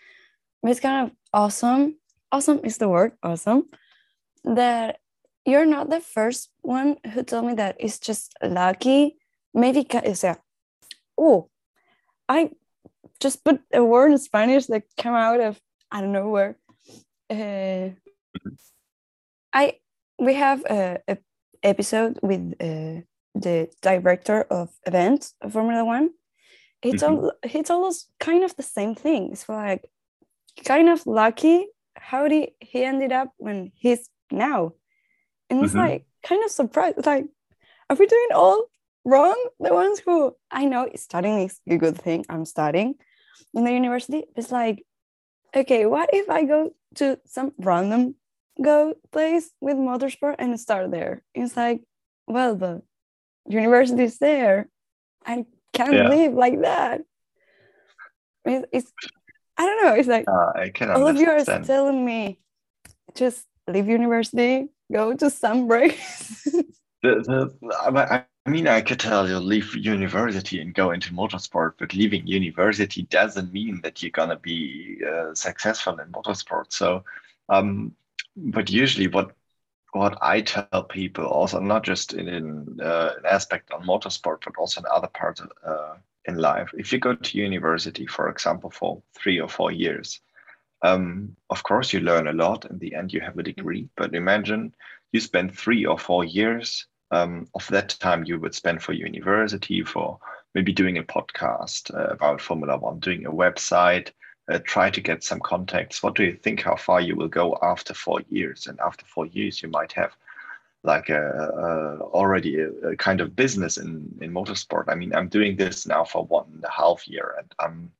but 0.61 0.71
it's 0.71 0.79
kind 0.79 1.07
of 1.07 1.15
awesome. 1.33 1.97
Awesome 2.31 2.61
is 2.63 2.77
the 2.77 2.89
word, 2.89 3.13
awesome, 3.23 3.69
that 4.43 4.99
you're 5.45 5.65
not 5.65 5.89
the 5.89 6.01
first 6.01 6.49
one 6.61 6.97
who 7.13 7.23
told 7.23 7.45
me 7.45 7.53
that 7.55 7.77
it's 7.79 7.99
just 7.99 8.33
lucky. 8.43 9.17
Maybe, 9.53 9.87
o 9.93 10.25
oh, 11.17 11.49
I 12.29 12.51
just 13.19 13.43
put 13.43 13.61
a 13.73 13.83
word 13.83 14.11
in 14.11 14.17
Spanish 14.17 14.67
that 14.67 14.83
came 14.95 15.13
out 15.13 15.39
of 15.39 15.59
I 15.91 16.01
don't 16.01 16.11
know 16.11 16.29
where. 16.29 16.57
Uh, 17.29 17.89
I 19.53 19.79
we 20.19 20.33
have 20.33 20.63
a, 20.65 20.99
a 21.07 21.17
episode 21.63 22.19
with 22.21 22.53
uh, 22.59 23.01
the 23.33 23.69
director 23.81 24.41
of 24.43 24.69
events 24.85 25.33
of 25.41 25.53
Formula 25.53 25.83
One. 25.83 26.11
He 26.81 26.91
mm-hmm. 26.91 26.97
told 26.97 27.31
he 27.43 27.63
told 27.63 27.87
us 27.87 28.09
kind 28.19 28.43
of 28.43 28.55
the 28.55 28.63
same 28.63 28.95
thing. 28.95 29.31
It's 29.31 29.47
like 29.49 29.89
kind 30.65 30.89
of 30.89 31.05
lucky 31.07 31.67
how 31.95 32.27
did 32.27 32.49
he 32.59 32.83
ended 32.83 33.11
up 33.11 33.31
when 33.37 33.71
he's 33.75 34.09
now 34.31 34.73
and 35.49 35.63
it's 35.63 35.73
mm-hmm. 35.73 35.79
like 35.79 36.05
kind 36.23 36.43
of 36.43 36.51
surprised 36.51 37.05
like 37.05 37.25
are 37.89 37.95
we 37.95 38.05
doing 38.05 38.29
all 38.33 38.65
wrong? 39.07 39.37
The 39.59 39.73
ones 39.73 39.99
who 40.03 40.35
i 40.51 40.65
know 40.65 40.89
studying 40.95 41.39
is 41.47 41.59
a 41.67 41.77
good 41.77 41.97
thing. 41.97 42.25
I'm 42.29 42.45
studying 42.45 42.95
in 43.53 43.63
the 43.63 43.71
university. 43.71 44.25
It's 44.35 44.51
like 44.51 44.83
okay 45.55 45.85
what 45.85 46.09
if 46.11 46.29
i 46.29 46.43
go 46.43 46.75
to 46.95 47.17
some 47.25 47.53
random 47.57 48.15
go 48.61 48.93
place 49.11 49.49
with 49.61 49.77
motorsport 49.77 50.35
and 50.39 50.59
start 50.59 50.91
there? 50.91 51.23
It's 51.33 51.55
like 51.55 51.81
well 52.27 52.55
the 52.55 52.81
university 53.47 54.03
is 54.03 54.19
there. 54.19 54.67
I 55.25 55.45
can't 55.73 55.93
yeah. 55.93 56.09
live 56.09 56.33
like 56.33 56.61
that. 56.61 57.01
It's, 58.45 58.65
it's, 58.71 58.91
i 59.57 59.65
don't 59.65 59.83
know. 59.83 59.93
It's 59.95 60.07
like 60.07 60.25
uh, 60.27 60.51
I 60.55 60.69
can 60.69 60.91
all 60.91 61.07
of 61.07 61.15
you 61.15 61.29
are 61.29 61.43
telling 61.63 62.03
me 62.03 62.39
just 63.15 63.45
leave 63.67 63.87
university 63.87 64.67
go 64.91 65.13
to 65.13 65.29
some 65.29 65.67
breaks. 65.67 66.47
the, 67.03 67.53
the, 67.59 68.25
I 68.45 68.49
mean, 68.49 68.67
I 68.67 68.81
could 68.81 68.99
tell 68.99 69.27
you 69.27 69.37
leave 69.39 69.75
university 69.75 70.61
and 70.61 70.73
go 70.73 70.91
into 70.91 71.13
motorsport, 71.13 71.73
but 71.77 71.93
leaving 71.93 72.27
university 72.27 73.03
doesn't 73.03 73.51
mean 73.51 73.81
that 73.83 74.01
you're 74.01 74.11
gonna 74.11 74.37
be 74.39 74.99
uh, 75.05 75.33
successful 75.33 75.99
in 75.99 76.11
motorsport. 76.11 76.71
So, 76.71 77.03
um, 77.49 77.93
but 78.35 78.69
usually, 78.69 79.07
what 79.07 79.35
what 79.91 80.17
I 80.21 80.41
tell 80.41 80.83
people 80.83 81.25
also, 81.25 81.59
not 81.59 81.83
just 81.83 82.13
in, 82.13 82.27
in 82.27 82.79
uh, 82.81 83.13
an 83.17 83.25
aspect 83.25 83.71
on 83.71 83.85
motorsport, 83.85 84.43
but 84.45 84.55
also 84.57 84.81
in 84.81 84.85
other 84.91 85.07
parts 85.07 85.41
of, 85.41 85.51
uh, 85.65 85.95
in 86.25 86.37
life. 86.37 86.69
If 86.73 86.91
you 86.93 86.99
go 86.99 87.15
to 87.15 87.37
university, 87.37 88.05
for 88.05 88.29
example, 88.29 88.69
for 88.69 89.01
three 89.13 89.39
or 89.39 89.49
four 89.49 89.71
years, 89.71 90.21
um, 90.83 91.35
of 91.49 91.63
course, 91.63 91.93
you 91.93 92.01
learn 92.01 92.27
a 92.27 92.33
lot. 92.33 92.65
In 92.65 92.79
the 92.79 92.95
end, 92.95 93.11
you 93.11 93.21
have 93.21 93.37
a 93.37 93.43
degree. 93.43 93.89
But 93.95 94.13
imagine 94.13 94.73
you 95.11 95.19
spend 95.19 95.57
three 95.57 95.85
or 95.85 95.97
four 95.97 96.23
years 96.25 96.85
um, 97.11 97.47
of 97.55 97.67
that 97.69 97.89
time 97.99 98.25
you 98.25 98.39
would 98.39 98.53
spend 98.53 98.81
for 98.83 98.93
university, 98.93 99.83
for 99.83 100.19
maybe 100.53 100.73
doing 100.73 100.97
a 100.97 101.03
podcast 101.03 101.93
uh, 101.93 102.07
about 102.07 102.41
Formula 102.41 102.77
One, 102.77 102.99
doing 102.99 103.25
a 103.25 103.31
website, 103.31 104.11
uh, 104.49 104.59
try 104.63 104.89
to 104.89 105.01
get 105.01 105.23
some 105.23 105.39
contacts. 105.39 106.01
What 106.01 106.15
do 106.15 106.23
you 106.23 106.33
think? 106.33 106.61
How 106.61 106.75
far 106.75 107.01
you 107.01 107.15
will 107.15 107.27
go 107.27 107.57
after 107.61 107.93
four 107.93 108.21
years? 108.29 108.67
And 108.67 108.79
after 108.79 109.05
four 109.05 109.25
years, 109.25 109.61
you 109.61 109.69
might 109.69 109.91
have 109.93 110.15
like 110.83 111.09
a, 111.09 111.21
a 111.21 111.99
already 112.01 112.59
a, 112.59 112.69
a, 112.89 112.95
kind 112.95 113.19
of 113.19 113.35
business 113.35 113.77
in 113.77 114.17
in 114.21 114.31
motorsport. 114.31 114.85
I 114.87 114.95
mean, 114.95 115.13
I'm 115.13 115.27
doing 115.27 115.57
this 115.57 115.85
now 115.85 116.03
for 116.03 116.25
one 116.25 116.45
and 116.53 116.63
a 116.63 116.71
half 116.71 117.07
year, 117.07 117.35
and 117.37 117.53
I'm, 117.59 117.67
I'm 117.67 117.91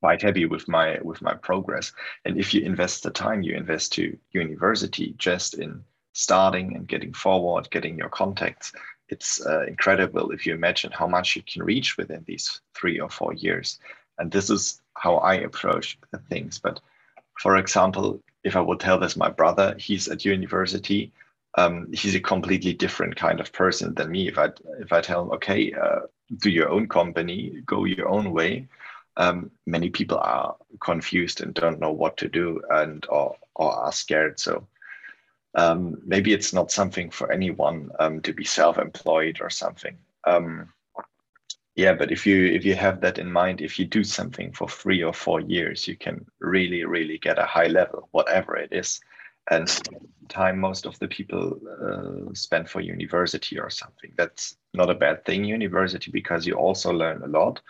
quite 0.00 0.22
happy 0.22 0.46
with 0.46 0.68
my 0.68 0.98
with 1.02 1.22
my 1.22 1.34
progress. 1.34 1.92
And 2.24 2.38
if 2.38 2.52
you 2.54 2.62
invest 2.62 3.02
the 3.02 3.10
time 3.10 3.42
you 3.42 3.54
invest 3.54 3.92
to 3.94 4.16
university 4.32 5.14
just 5.18 5.54
in 5.54 5.84
starting 6.12 6.76
and 6.76 6.88
getting 6.88 7.12
forward, 7.12 7.70
getting 7.70 7.98
your 7.98 8.08
contacts, 8.08 8.72
it's 9.08 9.44
uh, 9.44 9.64
incredible 9.66 10.30
if 10.30 10.46
you 10.46 10.54
imagine 10.54 10.90
how 10.92 11.06
much 11.06 11.36
you 11.36 11.42
can 11.42 11.62
reach 11.62 11.96
within 11.96 12.24
these 12.26 12.60
three 12.74 12.98
or 12.98 13.08
four 13.08 13.32
years. 13.34 13.78
And 14.18 14.30
this 14.30 14.50
is 14.50 14.80
how 14.94 15.16
I 15.16 15.34
approach 15.34 15.98
things. 16.28 16.58
But 16.58 16.80
for 17.38 17.56
example, 17.56 18.22
if 18.44 18.56
I 18.56 18.60
would 18.60 18.80
tell 18.80 18.98
this 18.98 19.16
my 19.16 19.28
brother, 19.28 19.76
he's 19.78 20.08
at 20.08 20.24
university, 20.24 21.12
um, 21.56 21.92
he's 21.92 22.14
a 22.14 22.20
completely 22.20 22.72
different 22.72 23.16
kind 23.16 23.40
of 23.40 23.52
person 23.52 23.94
than 23.94 24.10
me. 24.10 24.28
If 24.28 24.38
I 24.38 24.50
if 24.80 24.92
I 24.92 25.00
tell 25.00 25.22
him, 25.22 25.30
okay, 25.32 25.72
uh, 25.72 26.00
do 26.38 26.50
your 26.50 26.68
own 26.68 26.88
company, 26.88 27.62
go 27.64 27.84
your 27.84 28.08
own 28.08 28.32
way, 28.32 28.68
um, 29.16 29.50
many 29.66 29.90
people 29.90 30.18
are 30.18 30.56
confused 30.80 31.40
and 31.40 31.54
don't 31.54 31.80
know 31.80 31.92
what 31.92 32.16
to 32.18 32.28
do 32.28 32.60
and 32.70 33.06
or 33.08 33.36
or 33.54 33.72
are 33.72 33.92
scared. 33.92 34.38
So 34.38 34.66
um, 35.54 36.02
maybe 36.04 36.32
it's 36.32 36.52
not 36.52 36.70
something 36.70 37.10
for 37.10 37.32
anyone 37.32 37.90
um, 37.98 38.20
to 38.22 38.32
be 38.32 38.44
self-employed 38.44 39.38
or 39.40 39.50
something. 39.50 39.96
Um, 40.24 40.72
yeah, 41.74 41.94
but 41.94 42.10
if 42.10 42.26
you 42.26 42.46
if 42.46 42.64
you 42.64 42.74
have 42.74 43.00
that 43.00 43.18
in 43.18 43.30
mind, 43.30 43.60
if 43.60 43.78
you 43.78 43.86
do 43.86 44.04
something 44.04 44.52
for 44.52 44.68
three 44.68 45.02
or 45.02 45.12
four 45.12 45.40
years, 45.40 45.86
you 45.88 45.96
can 45.96 46.26
really 46.40 46.84
really 46.84 47.18
get 47.18 47.38
a 47.38 47.46
high 47.46 47.68
level, 47.68 48.08
whatever 48.12 48.56
it 48.56 48.72
is 48.72 49.00
and 49.50 49.80
time 50.28 50.58
most 50.58 50.86
of 50.86 50.98
the 50.98 51.08
people 51.08 51.58
uh, 51.80 52.34
spend 52.34 52.68
for 52.68 52.80
university 52.80 53.58
or 53.58 53.70
something. 53.70 54.12
That's 54.16 54.56
not 54.74 54.90
a 54.90 54.94
bad 54.94 55.24
thing, 55.24 55.44
university, 55.44 56.10
because 56.10 56.46
you 56.46 56.54
also 56.54 56.92
learn 56.92 57.22
a 57.22 57.28
lot. 57.28 57.60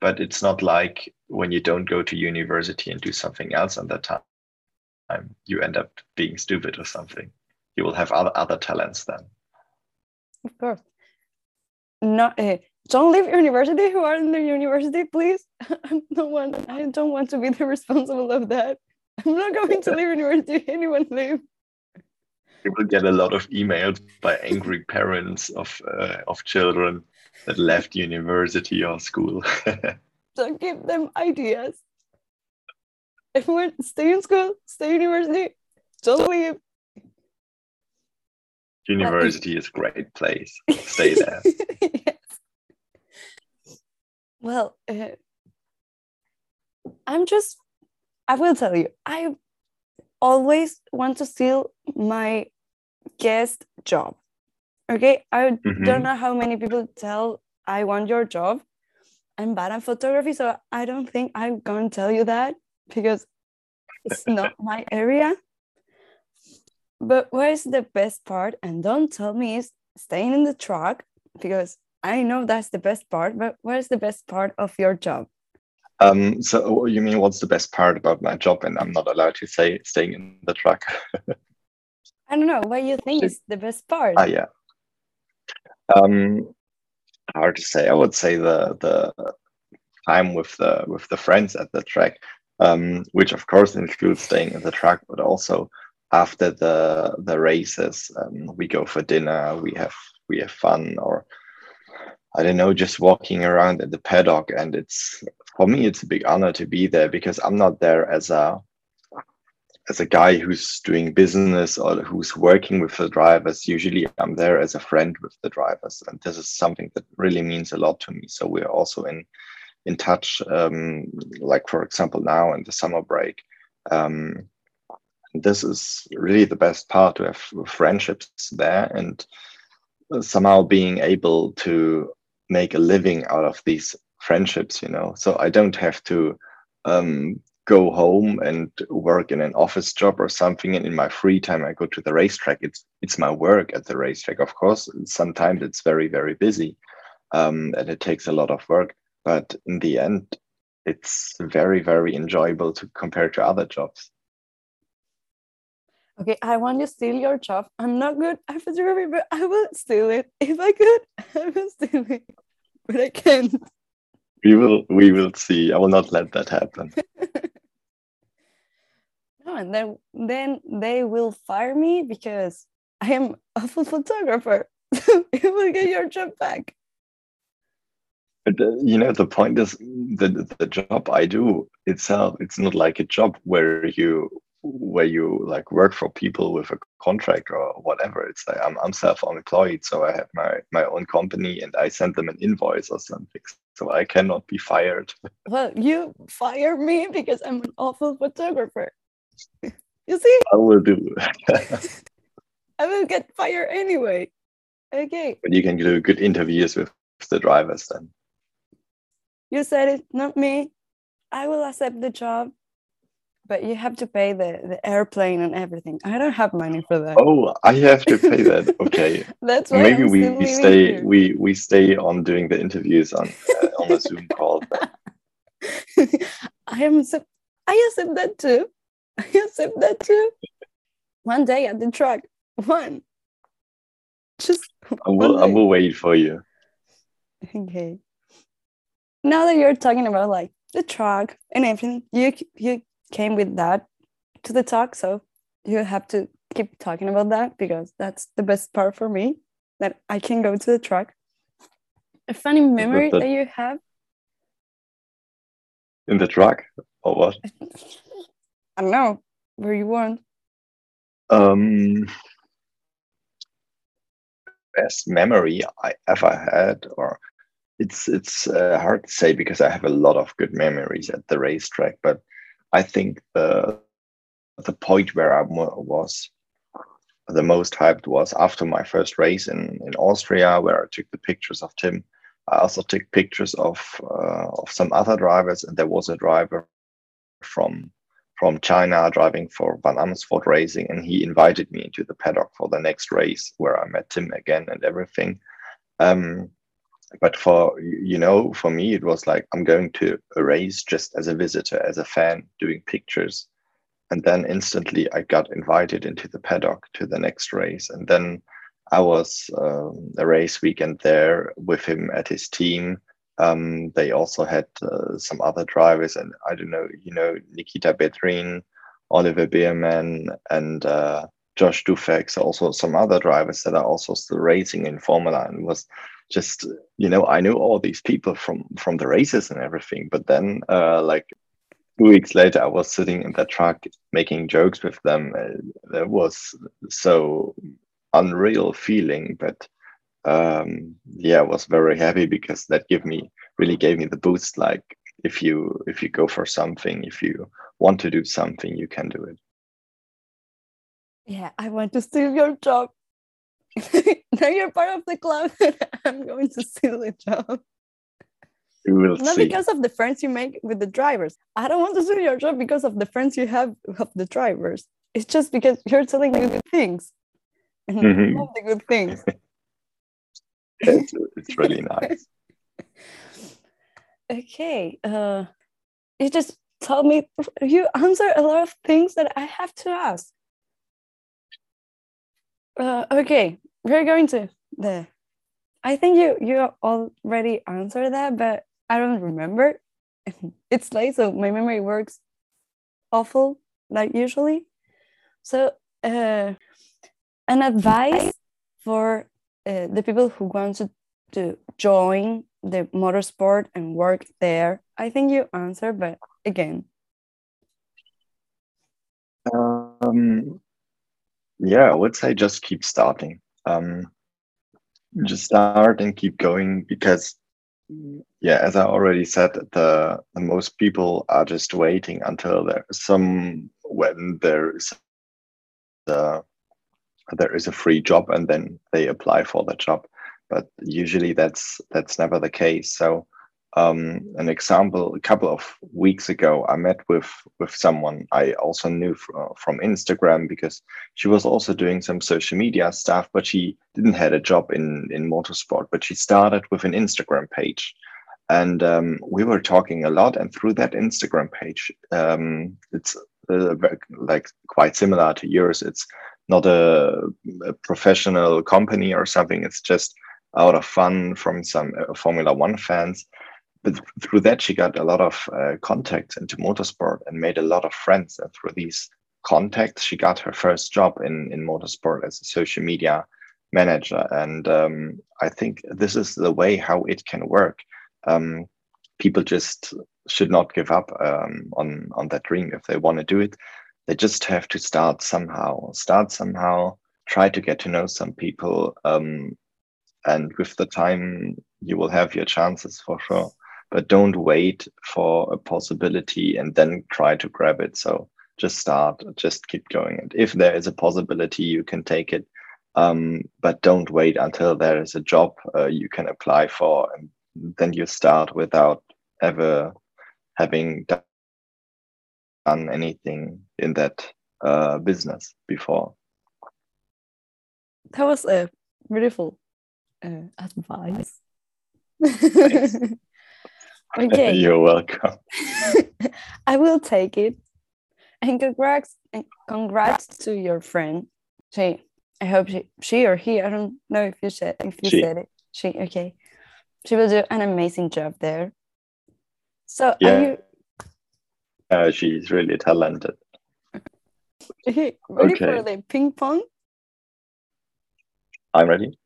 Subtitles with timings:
[0.00, 3.88] But it's not like when you don't go to university and do something else on
[3.88, 7.30] that time, you end up being stupid or something.
[7.76, 9.20] You will have other other talents then.
[10.44, 10.80] Of course.
[12.00, 13.90] Not uh, don't leave university.
[13.90, 15.44] Who are in the university, please?
[15.60, 16.68] I don't want.
[16.68, 18.78] I don't want to be the responsible of that.
[19.24, 20.64] I'm not going to leave university.
[20.68, 21.40] Anyone leave?
[22.64, 27.02] You will get a lot of emails by angry parents of uh, of children
[27.46, 29.42] that left university or school.
[30.36, 31.76] Don't give them ideas.
[33.34, 35.54] Everyone, stay in school, stay university.
[36.02, 36.56] Don't leave.
[38.88, 40.58] University is a great place.
[40.70, 41.42] Stay there.
[41.80, 42.16] yes.
[44.40, 45.10] Well, uh,
[47.06, 47.58] I'm just
[48.28, 49.34] I will tell you, I
[50.20, 52.46] always want to steal my
[53.18, 54.16] guest job.
[54.90, 55.84] Okay, I mm-hmm.
[55.84, 58.62] don't know how many people tell I want your job.
[59.36, 62.54] I'm bad at photography, so I don't think I'm going to tell you that
[62.94, 63.26] because
[64.04, 65.36] it's not my area.
[67.00, 68.54] But what is the best part?
[68.62, 71.04] And don't tell me is staying in the truck
[71.40, 73.38] because I know that's the best part.
[73.38, 75.26] But what is the best part of your job?
[76.00, 78.64] Um, so you mean what's the best part about my job?
[78.64, 80.84] And I'm not allowed to say staying in the truck.
[82.28, 82.60] I don't know.
[82.64, 84.14] What you think is the best part?
[84.16, 84.46] Ah, yeah.
[85.94, 86.54] Um,
[87.34, 87.88] hard to say.
[87.88, 89.34] I would say the the
[90.08, 92.18] time with the with the friends at the track,
[92.60, 95.70] um, which of course includes staying in the track, but also
[96.12, 99.56] after the the races, um, we go for dinner.
[99.56, 99.94] We have
[100.28, 101.26] we have fun, or
[102.36, 105.22] I don't know, just walking around in the paddock, and it's
[105.58, 108.58] for me it's a big honor to be there because i'm not there as a
[109.88, 114.60] as a guy who's doing business or who's working with the drivers usually i'm there
[114.60, 116.02] as a friend with the drivers.
[116.06, 118.24] And this is something that really means a lot to me.
[118.28, 119.24] So we're also in
[119.86, 121.06] in touch um,
[121.40, 123.42] like for example now in the summer break.
[123.90, 124.48] Um,
[125.34, 129.24] this is really the best part to have friendships there and
[130.20, 132.12] somehow being able to
[132.50, 135.14] make a living out of these friendships you know.
[135.16, 136.38] So i don't have to
[136.84, 141.38] um, go home and work in an office job or something and in my free
[141.38, 142.58] time i go to the racetrack.
[142.62, 144.40] It's it's my work at the racetrack.
[144.40, 146.76] Of course sometimes it's very very busy
[147.32, 150.24] um, and it takes a lot of work but in the end
[150.86, 154.10] it's very very enjoyable to compare to other jobs.
[156.20, 157.66] Okay i want to steal your job.
[157.78, 160.32] I'm not good at photography but i will steal it.
[160.40, 161.02] If i could
[161.42, 162.24] i will steal it
[162.86, 163.54] but i can't
[164.44, 165.72] we will we will see.
[165.72, 166.92] I will not let that happen.
[169.44, 172.66] no, and then then they will fire me because
[173.00, 174.68] I am a full photographer.
[175.08, 176.74] you will get your job back.
[178.44, 182.36] But uh, you know, the point is the the job I do itself.
[182.40, 184.30] It's not like a job where you
[184.62, 188.26] where you like work for people with a contract or whatever.
[188.26, 192.14] It's like I'm I'm self-employed, so I have my my own company and I send
[192.14, 193.42] them an invoice or something.
[193.78, 195.14] So I cannot be fired.
[195.48, 198.92] Well, you fire me because I'm an awful photographer.
[199.62, 200.40] you see?
[200.52, 201.14] I will do.
[202.78, 204.30] I will get fired anyway.
[204.92, 205.38] Okay.
[205.40, 206.90] But you can do good interviews with
[207.30, 208.10] the drivers then.
[209.50, 210.72] You said it, not me.
[211.30, 212.50] I will accept the job
[213.48, 215.98] but you have to pay the, the airplane and everything.
[216.04, 217.16] I don't have money for that.
[217.18, 218.76] Oh, I have to pay that.
[218.80, 219.24] Okay.
[219.42, 221.04] That's why Maybe we, we stay here.
[221.04, 223.28] we we stay on doing the interviews on
[223.62, 224.62] uh, on the Zoom call.
[226.66, 227.02] I am
[227.66, 228.70] I accept that too.
[229.18, 230.30] I accept that too.
[231.22, 232.20] One day at the truck.
[232.56, 233.02] One.
[234.38, 234.72] Just
[235.06, 236.42] I will I will wait for you.
[237.54, 237.98] Okay.
[239.24, 243.86] Now that you're talking about like the truck and everything, you you came with that
[244.44, 245.22] to the talk, so
[245.64, 249.36] you have to keep talking about that because that's the best part for me
[249.80, 251.14] that I can go to the track.
[252.28, 253.78] A funny memory that- that you have.
[256.06, 256.64] In the truck
[257.02, 257.36] or what?
[258.76, 259.22] I don't know
[259.56, 260.20] where you want.
[261.28, 262.06] Um,
[264.74, 267.18] best memory I ever had, or
[267.78, 271.26] it's it's uh, hard to say because I have a lot of good memories at
[271.28, 271.98] the racetrack.
[272.02, 272.22] But
[272.72, 273.80] I think the
[274.64, 276.30] the point where I was
[277.28, 281.18] the most hyped was after my first race in in Austria, where I took the
[281.18, 282.04] pictures of Tim.
[282.48, 286.66] I also took pictures of uh, of some other drivers, and there was a driver
[287.42, 287.92] from
[288.38, 292.68] from China driving for Van Amersfoort Racing, and he invited me into the paddock for
[292.68, 295.40] the next race, where I met Tim again and everything.
[295.98, 296.50] Um,
[297.20, 301.14] but for you know, for me, it was like I'm going to a race just
[301.16, 303.48] as a visitor, as a fan, doing pictures,
[304.10, 308.42] and then instantly I got invited into the paddock to the next race, and then
[308.92, 312.98] I was um, a race weekend there with him at his team.
[313.38, 317.94] Um, they also had uh, some other drivers, and I don't know, you know, Nikita
[317.94, 318.62] Bedrin,
[319.10, 322.36] Oliver Bearman, and uh, Josh Dufek.
[322.36, 325.86] Also, some other drivers that are also still racing in Formula, and was
[326.30, 326.66] just,
[326.96, 330.08] you know, I knew all these people from from the races and everything.
[330.10, 331.26] But then, uh, like
[331.98, 335.34] two weeks later, I was sitting in the truck making jokes with them.
[335.38, 336.54] Uh, that was
[336.88, 337.54] so
[338.12, 339.68] unreal feeling, but
[340.24, 344.58] um yeah i was very happy because that gave me really gave me the boost
[344.58, 344.82] like
[345.22, 349.08] if you if you go for something if you want to do something you can
[349.08, 349.38] do it
[351.28, 352.88] Yeah, I want to steal your job.
[354.40, 355.50] now you're part of the club.
[356.04, 357.60] I'm going to steal the job.
[358.86, 361.36] Not see because of the friends you make with the drivers.
[361.56, 364.26] I don't want to steal your job because of the friends you have of the
[364.26, 364.86] drivers.
[365.14, 367.12] It's just because you're telling me good things.
[367.86, 368.34] And Mhm.
[368.36, 369.24] love the good things.
[370.80, 372.26] it's, it's really nice
[374.30, 374.98] okay.
[375.02, 375.44] Uh,
[376.18, 377.28] you just told me
[377.62, 380.30] you answer a lot of things that I have to ask.
[382.78, 385.06] Uh, okay, we're going to the.
[385.82, 389.80] I think you you already answered that, but I don't remember.
[390.70, 392.20] It's late, so my memory works
[393.10, 394.66] awful like usually.
[395.42, 395.72] So,
[396.04, 396.54] uh,
[397.48, 398.32] an advice
[398.84, 399.28] for
[399.64, 400.90] uh, the people who want to,
[401.32, 404.82] to join the motorsport and work there.
[404.98, 406.84] I think you answered, but again,
[409.54, 410.60] um
[411.58, 414.10] yeah i would say just keep starting um
[415.24, 417.36] just start and keep going because
[418.40, 423.70] yeah as i already said the, the most people are just waiting until there's some
[423.84, 424.92] when there is
[426.06, 426.42] the
[427.36, 430.06] there is a free job and then they apply for the job.
[430.48, 432.96] But usually that's that's never the case.
[432.96, 433.26] So
[433.76, 438.88] um, an example a couple of weeks ago i met with with someone i also
[438.88, 440.82] knew fr- from instagram because
[441.14, 445.08] she was also doing some social media stuff but she didn't had a job in
[445.10, 447.94] in motorsport but she started with an instagram page.
[448.50, 453.14] And um, we were talking a lot and through that instagram page um, it's
[453.50, 453.74] uh,
[454.10, 455.82] like quite similar to yours.
[455.82, 456.06] It's
[456.48, 457.28] not a,
[457.66, 459.64] a professional company or something.
[459.64, 460.14] It's just
[460.56, 463.26] out of fun from some uh, formula one fans
[463.88, 467.58] but th- through that she got a lot of uh, contacts into motorsport and made
[467.58, 468.38] a lot of friends.
[468.38, 469.08] And through these
[469.44, 473.24] contacts she got her first job in in motorsport as a social media
[473.72, 474.26] manager.
[474.30, 477.78] And um, i think this is the way how it can work.
[478.26, 478.66] Um,
[479.18, 479.94] people just
[480.28, 482.72] should not give up um, on on that dream.
[482.74, 483.56] If they want to do it
[484.08, 486.96] they just have to start somehow start somehow
[487.28, 489.56] try to get to know some people um,
[490.26, 493.52] and with the time you will have your chances for sure
[493.90, 499.22] but don't wait for a possibility and then try to grab it so just start
[499.36, 502.46] just keep going and if there is a possibility you can take it
[502.94, 507.28] um, but don't wait until there is a job uh, you can apply for and
[507.76, 509.02] then you start without
[509.42, 509.92] ever
[510.56, 514.26] having done anything in that
[514.60, 516.14] uh, business before.
[518.12, 518.68] That was a
[519.08, 519.58] beautiful
[520.24, 521.40] uh, advice.
[524.16, 524.54] okay.
[524.56, 525.38] You're welcome.
[526.66, 527.56] I will take it.
[528.40, 531.26] And congrats and congrats to your friend.
[531.74, 532.02] She
[532.40, 535.20] I hope she she or he, I don't know if you said if you She.
[535.20, 535.48] said it.
[535.72, 536.34] She okay.
[537.04, 538.72] She will do an amazing job there.
[539.86, 540.34] So Yeah.
[540.34, 540.58] are you
[541.90, 543.34] Uh, she's really talented.
[544.86, 546.62] ready for the ping pong?
[548.74, 549.18] I'm ready.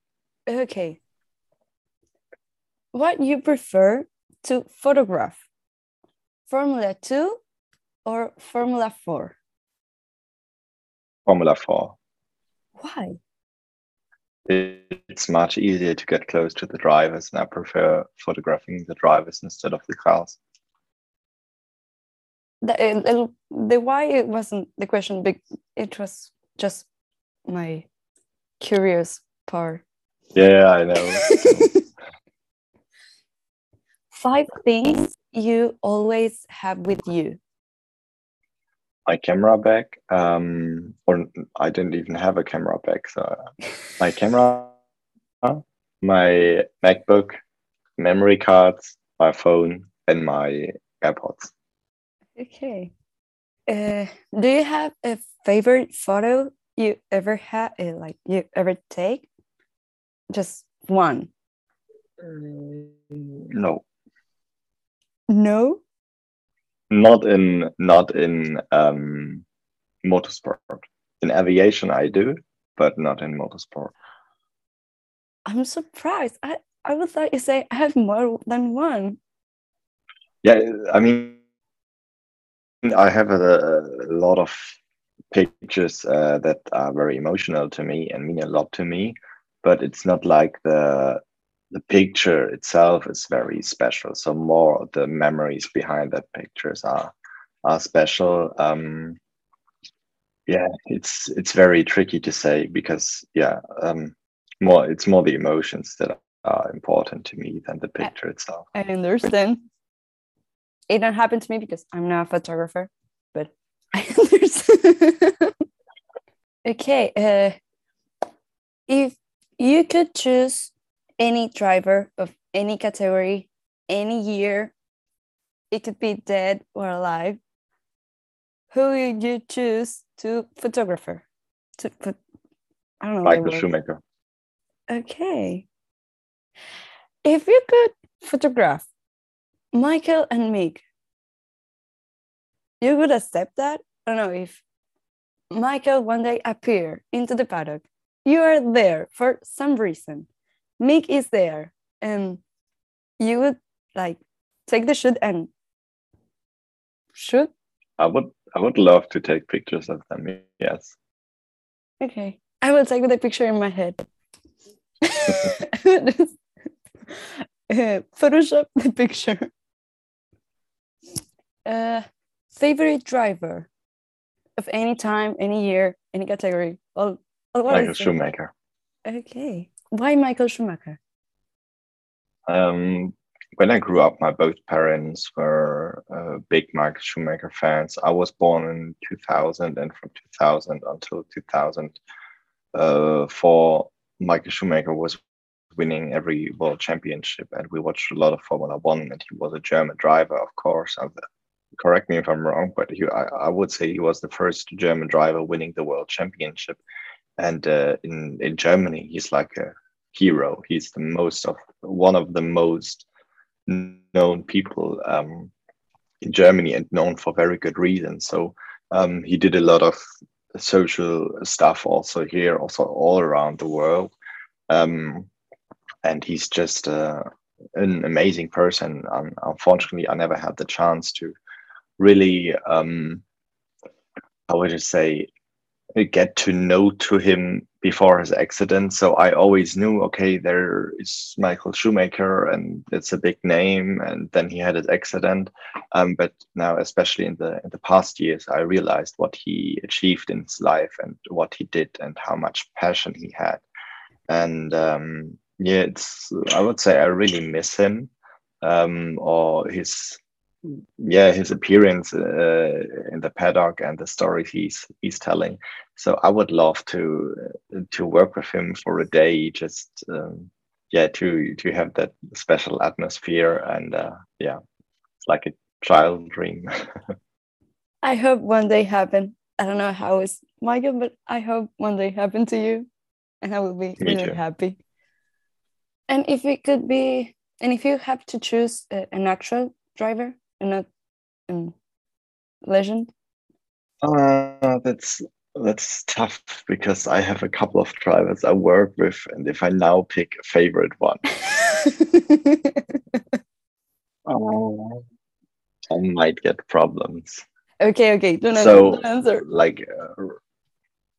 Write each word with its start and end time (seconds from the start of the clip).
Okay. 0.49 1.01
What 2.93 3.21
you 3.21 3.41
prefer 3.43 4.07
to 4.45 4.65
photograph? 4.71 5.39
Formula 6.47 6.95
2 7.01 7.37
or 8.05 8.33
Formula 8.39 8.95
4? 9.05 9.37
Formula 11.25 11.55
Four. 11.55 11.97
Why? 12.73 13.17
It's 14.49 15.29
much 15.29 15.57
easier 15.57 15.95
to 15.95 16.07
get 16.07 16.27
close 16.27 16.53
to 16.55 16.67
the 16.67 16.79
drivers, 16.79 17.31
and 17.33 17.41
I 17.41 17.45
prefer 17.45 18.05
photographing 18.19 18.85
the 18.89 18.95
drivers 18.95 19.41
instead 19.43 19.73
of 19.73 19.83
the 19.89 19.95
cars. 19.95 20.37
The, 22.61 22.75
uh, 22.75 23.01
the, 23.01 23.33
the 23.69 23.81
why 23.81 24.05
it 24.05 24.27
wasn't 24.27 24.69
the 24.79 24.87
question, 24.87 25.23
big 25.23 25.41
it 25.77 25.99
was 25.99 26.33
just 26.59 26.87
my 27.47 27.85
curious 28.61 29.21
part. 29.47 29.85
Yeah, 30.35 30.67
I 30.67 30.85
know. 30.85 31.19
Five 34.23 34.47
things 34.65 35.17
you 35.33 35.77
always 35.83 36.47
have 36.49 36.79
with 36.79 37.01
you. 37.09 37.41
my 39.09 39.17
camera 39.17 39.59
bag, 39.59 39.87
um, 40.11 40.95
or 41.09 41.27
I 41.59 41.71
didn't 41.71 41.95
even 41.95 42.15
have 42.15 42.39
a 42.39 42.45
camera 42.45 42.79
bag. 42.85 43.01
So 43.09 43.35
my 44.01 44.13
camera, 44.13 44.69
my 46.01 46.63
MacBook, 46.85 47.31
memory 47.99 48.37
cards, 48.37 48.97
my 49.19 49.33
phone, 49.33 49.87
and 50.07 50.25
my 50.25 50.69
AirPods. 51.03 51.51
Okay. 52.41 52.93
Uh, 53.69 54.07
do 54.39 54.49
you 54.49 54.63
have 54.63 54.93
a 55.05 55.19
favorite 55.45 55.97
photo 55.97 56.51
you 56.77 56.97
ever 57.11 57.35
had, 57.35 57.73
uh, 57.81 57.97
like 57.97 58.19
you 58.25 58.45
ever 58.55 58.77
take? 58.89 59.29
Just 60.31 60.65
one. 60.87 61.31
No, 63.11 63.85
No. 65.29 65.81
not 66.93 67.25
in 67.27 67.71
not 67.79 68.15
in 68.15 68.61
um, 68.71 69.45
motorsport. 70.05 70.59
In 71.23 71.31
aviation, 71.31 71.91
I 71.91 72.09
do, 72.09 72.37
but 72.77 72.99
not 72.99 73.23
in 73.23 73.39
motorsport. 73.39 73.91
I'm 75.47 75.65
surprised. 75.65 76.39
I, 76.43 76.59
I 76.85 76.95
would 76.95 77.11
thought 77.11 77.33
you 77.33 77.39
say 77.39 77.67
I 77.71 77.75
have 77.77 77.97
more 77.97 78.39
than 78.47 78.75
one. 78.75 79.19
Yeah, 80.43 80.61
I 80.93 81.01
mean, 81.01 81.39
I 82.97 83.09
have 83.09 83.31
a, 83.31 83.81
a 84.09 84.13
lot 84.13 84.39
of 84.39 84.53
pictures 85.33 86.05
uh, 86.05 86.39
that 86.39 86.61
are 86.73 86.93
very 86.93 87.17
emotional 87.17 87.71
to 87.71 87.85
me 87.85 88.11
and 88.11 88.27
mean 88.27 88.43
a 88.43 88.47
lot 88.47 88.71
to 88.73 88.85
me, 88.85 89.15
but 89.63 89.83
it's 89.83 90.05
not 90.05 90.25
like 90.25 90.59
the 90.65 91.21
the 91.73 91.81
picture 91.81 92.49
itself 92.49 93.07
is 93.07 93.27
very 93.29 93.63
special. 93.63 94.15
So 94.15 94.35
more 94.35 94.89
the 94.93 95.07
memories 95.07 95.69
behind 95.73 96.13
that 96.13 96.33
pictures 96.35 96.85
are 96.85 97.13
are 97.65 97.81
special. 97.81 98.53
Um, 98.59 99.17
yeah, 100.47 100.69
it's 100.87 101.31
it's 101.31 101.53
very 101.53 101.83
tricky 101.85 102.21
to 102.21 102.33
say 102.33 102.67
because 102.67 103.25
yeah, 103.35 103.61
um, 103.81 104.15
more 104.61 104.91
it's 104.91 105.07
more 105.07 105.23
the 105.23 105.35
emotions 105.35 105.97
that 105.99 106.19
are 106.45 106.71
important 106.75 107.25
to 107.27 107.37
me 107.37 107.63
than 107.67 107.79
the 107.79 107.89
picture 107.89 108.29
itself. 108.29 108.67
I 108.75 108.83
understand. 108.83 109.59
It 110.89 110.99
don't 110.99 111.15
happen 111.15 111.41
to 111.41 111.51
me 111.51 111.59
because 111.59 111.87
I'm 111.93 112.09
not 112.09 112.27
a 112.27 112.31
photographer, 112.31 112.91
but 113.33 113.55
I 113.95 114.07
understand. 114.19 115.55
okay. 116.67 117.13
Uh, 117.17 118.29
if 118.89 119.17
you 119.59 119.85
could 119.85 120.15
choose 120.15 120.72
any 121.23 121.49
driver 121.49 122.11
of 122.19 122.35
any 122.53 122.77
category, 122.77 123.49
any 123.89 124.21
year, 124.21 124.75
it 125.71 125.85
could 125.85 126.01
be 126.01 126.15
dead 126.15 126.65
or 126.75 126.89
alive, 126.89 127.39
who 128.73 128.91
would 128.91 129.23
you 129.23 129.39
choose 129.39 130.03
to 130.19 130.47
photographer? 130.59 131.23
To 131.79 131.91
put, 131.91 132.17
I 133.01 133.07
don't 133.07 133.17
know. 133.17 133.23
Michael 133.23 133.53
Schumacher. 133.53 134.01
Okay. 134.91 135.69
If 137.23 137.47
you 137.47 137.61
could 137.69 137.93
photograph 138.21 138.85
Michael 139.73 140.27
and 140.29 140.53
Mick, 140.53 140.79
you 142.81 142.97
would 142.97 143.13
accept 143.13 143.57
that? 143.57 143.81
I 144.07 144.15
don't 144.15 144.27
know 144.27 144.35
if 144.35 144.61
Michael 145.51 146.03
one 146.03 146.25
day 146.25 146.41
appear 146.45 147.05
into 147.13 147.37
the 147.37 147.45
paddock. 147.45 147.83
You 148.25 148.41
are 148.41 148.73
there 148.73 149.09
for 149.13 149.39
some 149.45 149.77
reason. 149.77 150.27
Mick 150.81 151.07
is 151.09 151.29
there, 151.29 151.73
and 152.01 152.39
you 153.19 153.41
would 153.41 153.57
like 153.95 154.19
take 154.67 154.87
the 154.87 154.95
shoot 154.95 155.17
and 155.23 155.49
shoot. 157.13 157.51
I 157.99 158.07
would 158.07 158.31
I 158.55 158.61
would 158.61 158.79
love 158.79 159.09
to 159.11 159.21
take 159.21 159.49
pictures 159.49 159.89
of 159.89 160.03
them. 160.11 160.41
Yes. 160.59 160.97
Okay, 162.03 162.39
I 162.61 162.73
will 162.73 162.85
take 162.85 163.09
the 163.09 163.19
picture 163.19 163.47
in 163.47 163.59
my 163.59 163.69
head. 163.71 164.07
Uh, 167.73 168.01
Photoshop 168.17 168.67
the 168.77 168.93
picture. 168.93 169.51
Uh, 171.65 172.03
favorite 172.51 173.05
driver 173.05 173.69
of 174.59 174.69
any 174.73 174.95
time, 174.95 175.37
any 175.39 175.67
year, 175.67 175.97
any 176.13 176.27
category. 176.27 176.79
All, 176.95 177.19
all 177.55 177.63
what 177.63 177.73
Michael 177.73 177.91
is 177.91 178.01
it? 178.01 178.51
Okay. 179.07 179.72
Why 179.93 180.17
Michael 180.17 180.49
Schumacher? 180.49 180.99
Um, 182.49 183.15
when 183.57 183.71
I 183.71 183.79
grew 183.79 184.01
up, 184.01 184.19
my 184.23 184.31
both 184.31 184.55
parents 184.67 185.31
were 185.37 186.03
uh, 186.11 186.39
big 186.49 186.69
Michael 186.73 187.03
Schumacher 187.03 187.51
fans. 187.51 187.99
I 188.03 188.11
was 188.11 188.33
born 188.33 188.71
in 188.71 188.95
2000, 189.07 189.77
and 189.77 189.95
from 189.95 190.09
2000 190.39 190.81
until 190.87 191.27
2004, 191.35 193.91
Michael 194.19 194.51
Schumacher 194.51 194.95
was 194.95 195.19
winning 195.77 196.15
every 196.15 196.51
world 196.57 196.81
championship, 196.81 197.49
and 197.53 197.67
we 197.67 197.79
watched 197.79 198.13
a 198.13 198.19
lot 198.19 198.33
of 198.33 198.41
Formula 198.41 198.79
One. 198.79 199.03
And 199.03 199.23
he 199.29 199.37
was 199.37 199.53
a 199.53 199.61
German 199.61 199.97
driver, 199.99 200.39
of 200.39 200.49
course. 200.57 200.97
Uh, 200.97 201.09
correct 201.79 202.09
me 202.09 202.17
if 202.17 202.31
I'm 202.31 202.47
wrong, 202.47 202.73
but 202.75 202.91
he, 202.91 203.05
I, 203.05 203.25
I 203.25 203.51
would 203.51 203.71
say 203.71 203.93
he 203.93 204.01
was 204.01 204.23
the 204.23 204.31
first 204.31 204.69
German 204.69 205.09
driver 205.09 205.43
winning 205.43 205.75
the 205.77 205.85
world 205.85 206.09
championship. 206.09 206.79
And 207.37 207.67
uh, 207.67 207.99
in 208.05 208.39
in 208.41 208.57
Germany, 208.57 209.07
he's 209.11 209.33
like 209.33 209.51
a 209.59 209.75
hero. 210.13 210.63
He's 210.69 210.91
the 210.91 211.01
most 211.01 211.47
of 211.47 211.57
one 211.81 212.17
of 212.17 212.33
the 212.33 212.43
most 212.43 213.07
known 213.67 214.45
people 214.45 215.01
um, 215.05 215.51
in 216.21 216.33
Germany 216.33 216.75
and 216.75 216.87
known 216.93 217.17
for 217.17 217.33
very 217.33 217.59
good 217.59 217.79
reasons. 217.79 218.27
So 218.27 218.55
um, 218.91 219.23
he 219.23 219.37
did 219.37 219.55
a 219.55 219.61
lot 219.61 219.83
of 219.83 219.99
social 220.57 221.31
stuff 221.45 221.87
also 221.87 222.25
here, 222.25 222.57
also 222.57 222.85
all 222.85 223.21
around 223.21 223.59
the 223.59 223.69
world. 223.69 224.13
Um, 224.69 225.31
and 226.05 226.25
he's 226.25 226.49
just 226.49 226.89
uh, 226.89 227.23
an 227.75 228.05
amazing 228.05 228.49
person. 228.49 229.05
Um, 229.11 229.33
unfortunately, 229.43 230.09
I 230.09 230.15
never 230.15 230.37
had 230.37 230.57
the 230.57 230.65
chance 230.65 231.13
to 231.13 231.33
really, 231.99 232.55
um, 232.55 233.23
how 234.49 234.59
would 234.59 234.73
you 234.73 234.79
say, 234.79 235.29
get 235.95 236.37
to 236.37 236.53
know 236.53 236.91
to 236.91 237.19
him 237.19 237.67
before 237.81 238.19
his 238.21 238.33
accident. 238.33 238.93
So 238.93 239.15
I 239.15 239.33
always 239.33 239.77
knew, 239.77 240.03
okay, 240.03 240.39
there 240.39 240.93
is 240.99 241.35
Michael 241.37 241.73
Schumacher, 241.73 242.45
and 242.45 242.85
it's 242.93 243.13
a 243.13 243.19
big 243.19 243.39
name. 243.43 244.01
And 244.01 244.31
then 244.33 244.49
he 244.49 244.59
had 244.59 244.77
his 244.77 244.89
accident. 244.89 245.51
Um, 245.93 246.15
but 246.15 246.33
now, 246.55 246.79
especially 246.79 247.27
in 247.27 247.37
the 247.37 247.61
in 247.65 247.71
the 247.71 247.79
past 247.79 248.21
years, 248.21 248.47
I 248.49 248.61
realized 248.61 249.15
what 249.17 249.37
he 249.37 249.81
achieved 249.85 250.31
in 250.31 250.43
his 250.43 250.61
life 250.61 250.95
and 251.03 251.17
what 251.29 251.55
he 251.55 251.65
did 251.65 251.91
and 252.01 252.17
how 252.19 252.37
much 252.37 252.71
passion 252.75 253.15
he 253.15 253.35
had. 253.37 253.59
And 254.29 254.73
um, 254.73 255.39
yeah, 255.59 255.83
it's 255.83 256.33
I 256.55 256.61
would 256.61 256.81
say 256.81 256.99
I 256.99 257.07
really 257.07 257.47
miss 257.47 257.77
him 257.77 258.09
um, 258.63 259.19
or 259.21 259.69
his 259.69 260.19
yeah 260.99 261.33
his 261.33 261.51
appearance 261.51 262.15
uh, 262.15 262.83
in 263.13 263.21
the 263.21 263.31
paddock 263.31 263.81
and 263.81 263.99
the 263.99 264.07
stories 264.07 264.51
he's 264.51 264.87
he's 265.01 265.19
telling. 265.19 265.59
So 265.97 266.19
i 266.23 266.29
would 266.31 266.51
love 266.51 266.85
to 266.87 267.35
to 267.91 268.07
work 268.07 268.37
with 268.37 268.47
him 268.47 268.75
for 268.75 269.01
a 269.01 269.09
day 269.09 269.51
just 269.51 269.91
um, 270.09 270.51
yeah 270.91 271.09
to 271.09 271.55
to 271.57 271.73
have 271.73 271.95
that 271.95 272.13
special 272.35 272.83
atmosphere 272.83 273.57
and 273.57 273.95
uh, 273.95 274.13
yeah 274.39 274.59
it's 275.17 275.29
like 275.29 275.47
a 275.47 275.53
child 275.85 276.29
dream. 276.31 276.65
I 278.05 278.17
hope 278.17 278.41
one 278.41 278.67
day 278.69 278.83
happen. 278.83 279.37
I 279.59 279.65
don't 279.65 279.79
know 279.79 279.93
how 279.93 280.21
it's 280.21 280.41
michael 280.63 280.99
but 280.99 281.17
i 281.27 281.41
hope 281.41 281.71
one 281.77 281.97
day 281.97 282.11
happen 282.11 282.47
to 282.47 282.57
you 282.57 282.87
and 283.43 283.53
i 283.55 283.59
will 283.59 283.75
be 283.75 283.97
Me 284.01 284.15
really 284.15 284.29
too. 284.29 284.33
happy. 284.33 284.79
And 286.09 286.25
if 286.29 286.45
it 286.45 286.63
could 286.63 286.87
be 286.87 287.35
and 287.61 287.73
if 287.73 287.85
you 287.85 287.99
have 287.99 288.25
to 288.27 288.39
choose 288.39 288.87
an 288.91 289.27
actual 289.27 289.75
driver 289.97 290.35
not 290.67 290.87
a 291.49 291.69
legend? 292.67 293.13
Uh, 294.03 294.79
that's 294.85 295.23
that's 295.55 296.03
tough 296.05 296.43
because 296.67 297.07
i 297.07 297.21
have 297.21 297.43
a 297.43 297.49
couple 297.49 297.81
of 297.81 297.93
drivers 297.95 298.43
i 298.45 298.53
work 298.53 298.95
with 298.97 299.19
and 299.33 299.47
if 299.49 299.63
i 299.63 299.69
now 299.69 300.03
pick 300.09 300.33
a 300.41 300.43
favorite 300.45 300.93
one 300.99 301.19
oh, 304.27 305.05
i 305.93 305.97
might 305.99 306.37
get 306.43 306.67
problems. 306.69 307.45
Okay 307.81 308.15
okay 308.15 308.37
don't 308.37 308.57
so 308.57 308.99
answer 309.03 309.43
like 309.47 309.87
uh, 309.87 310.25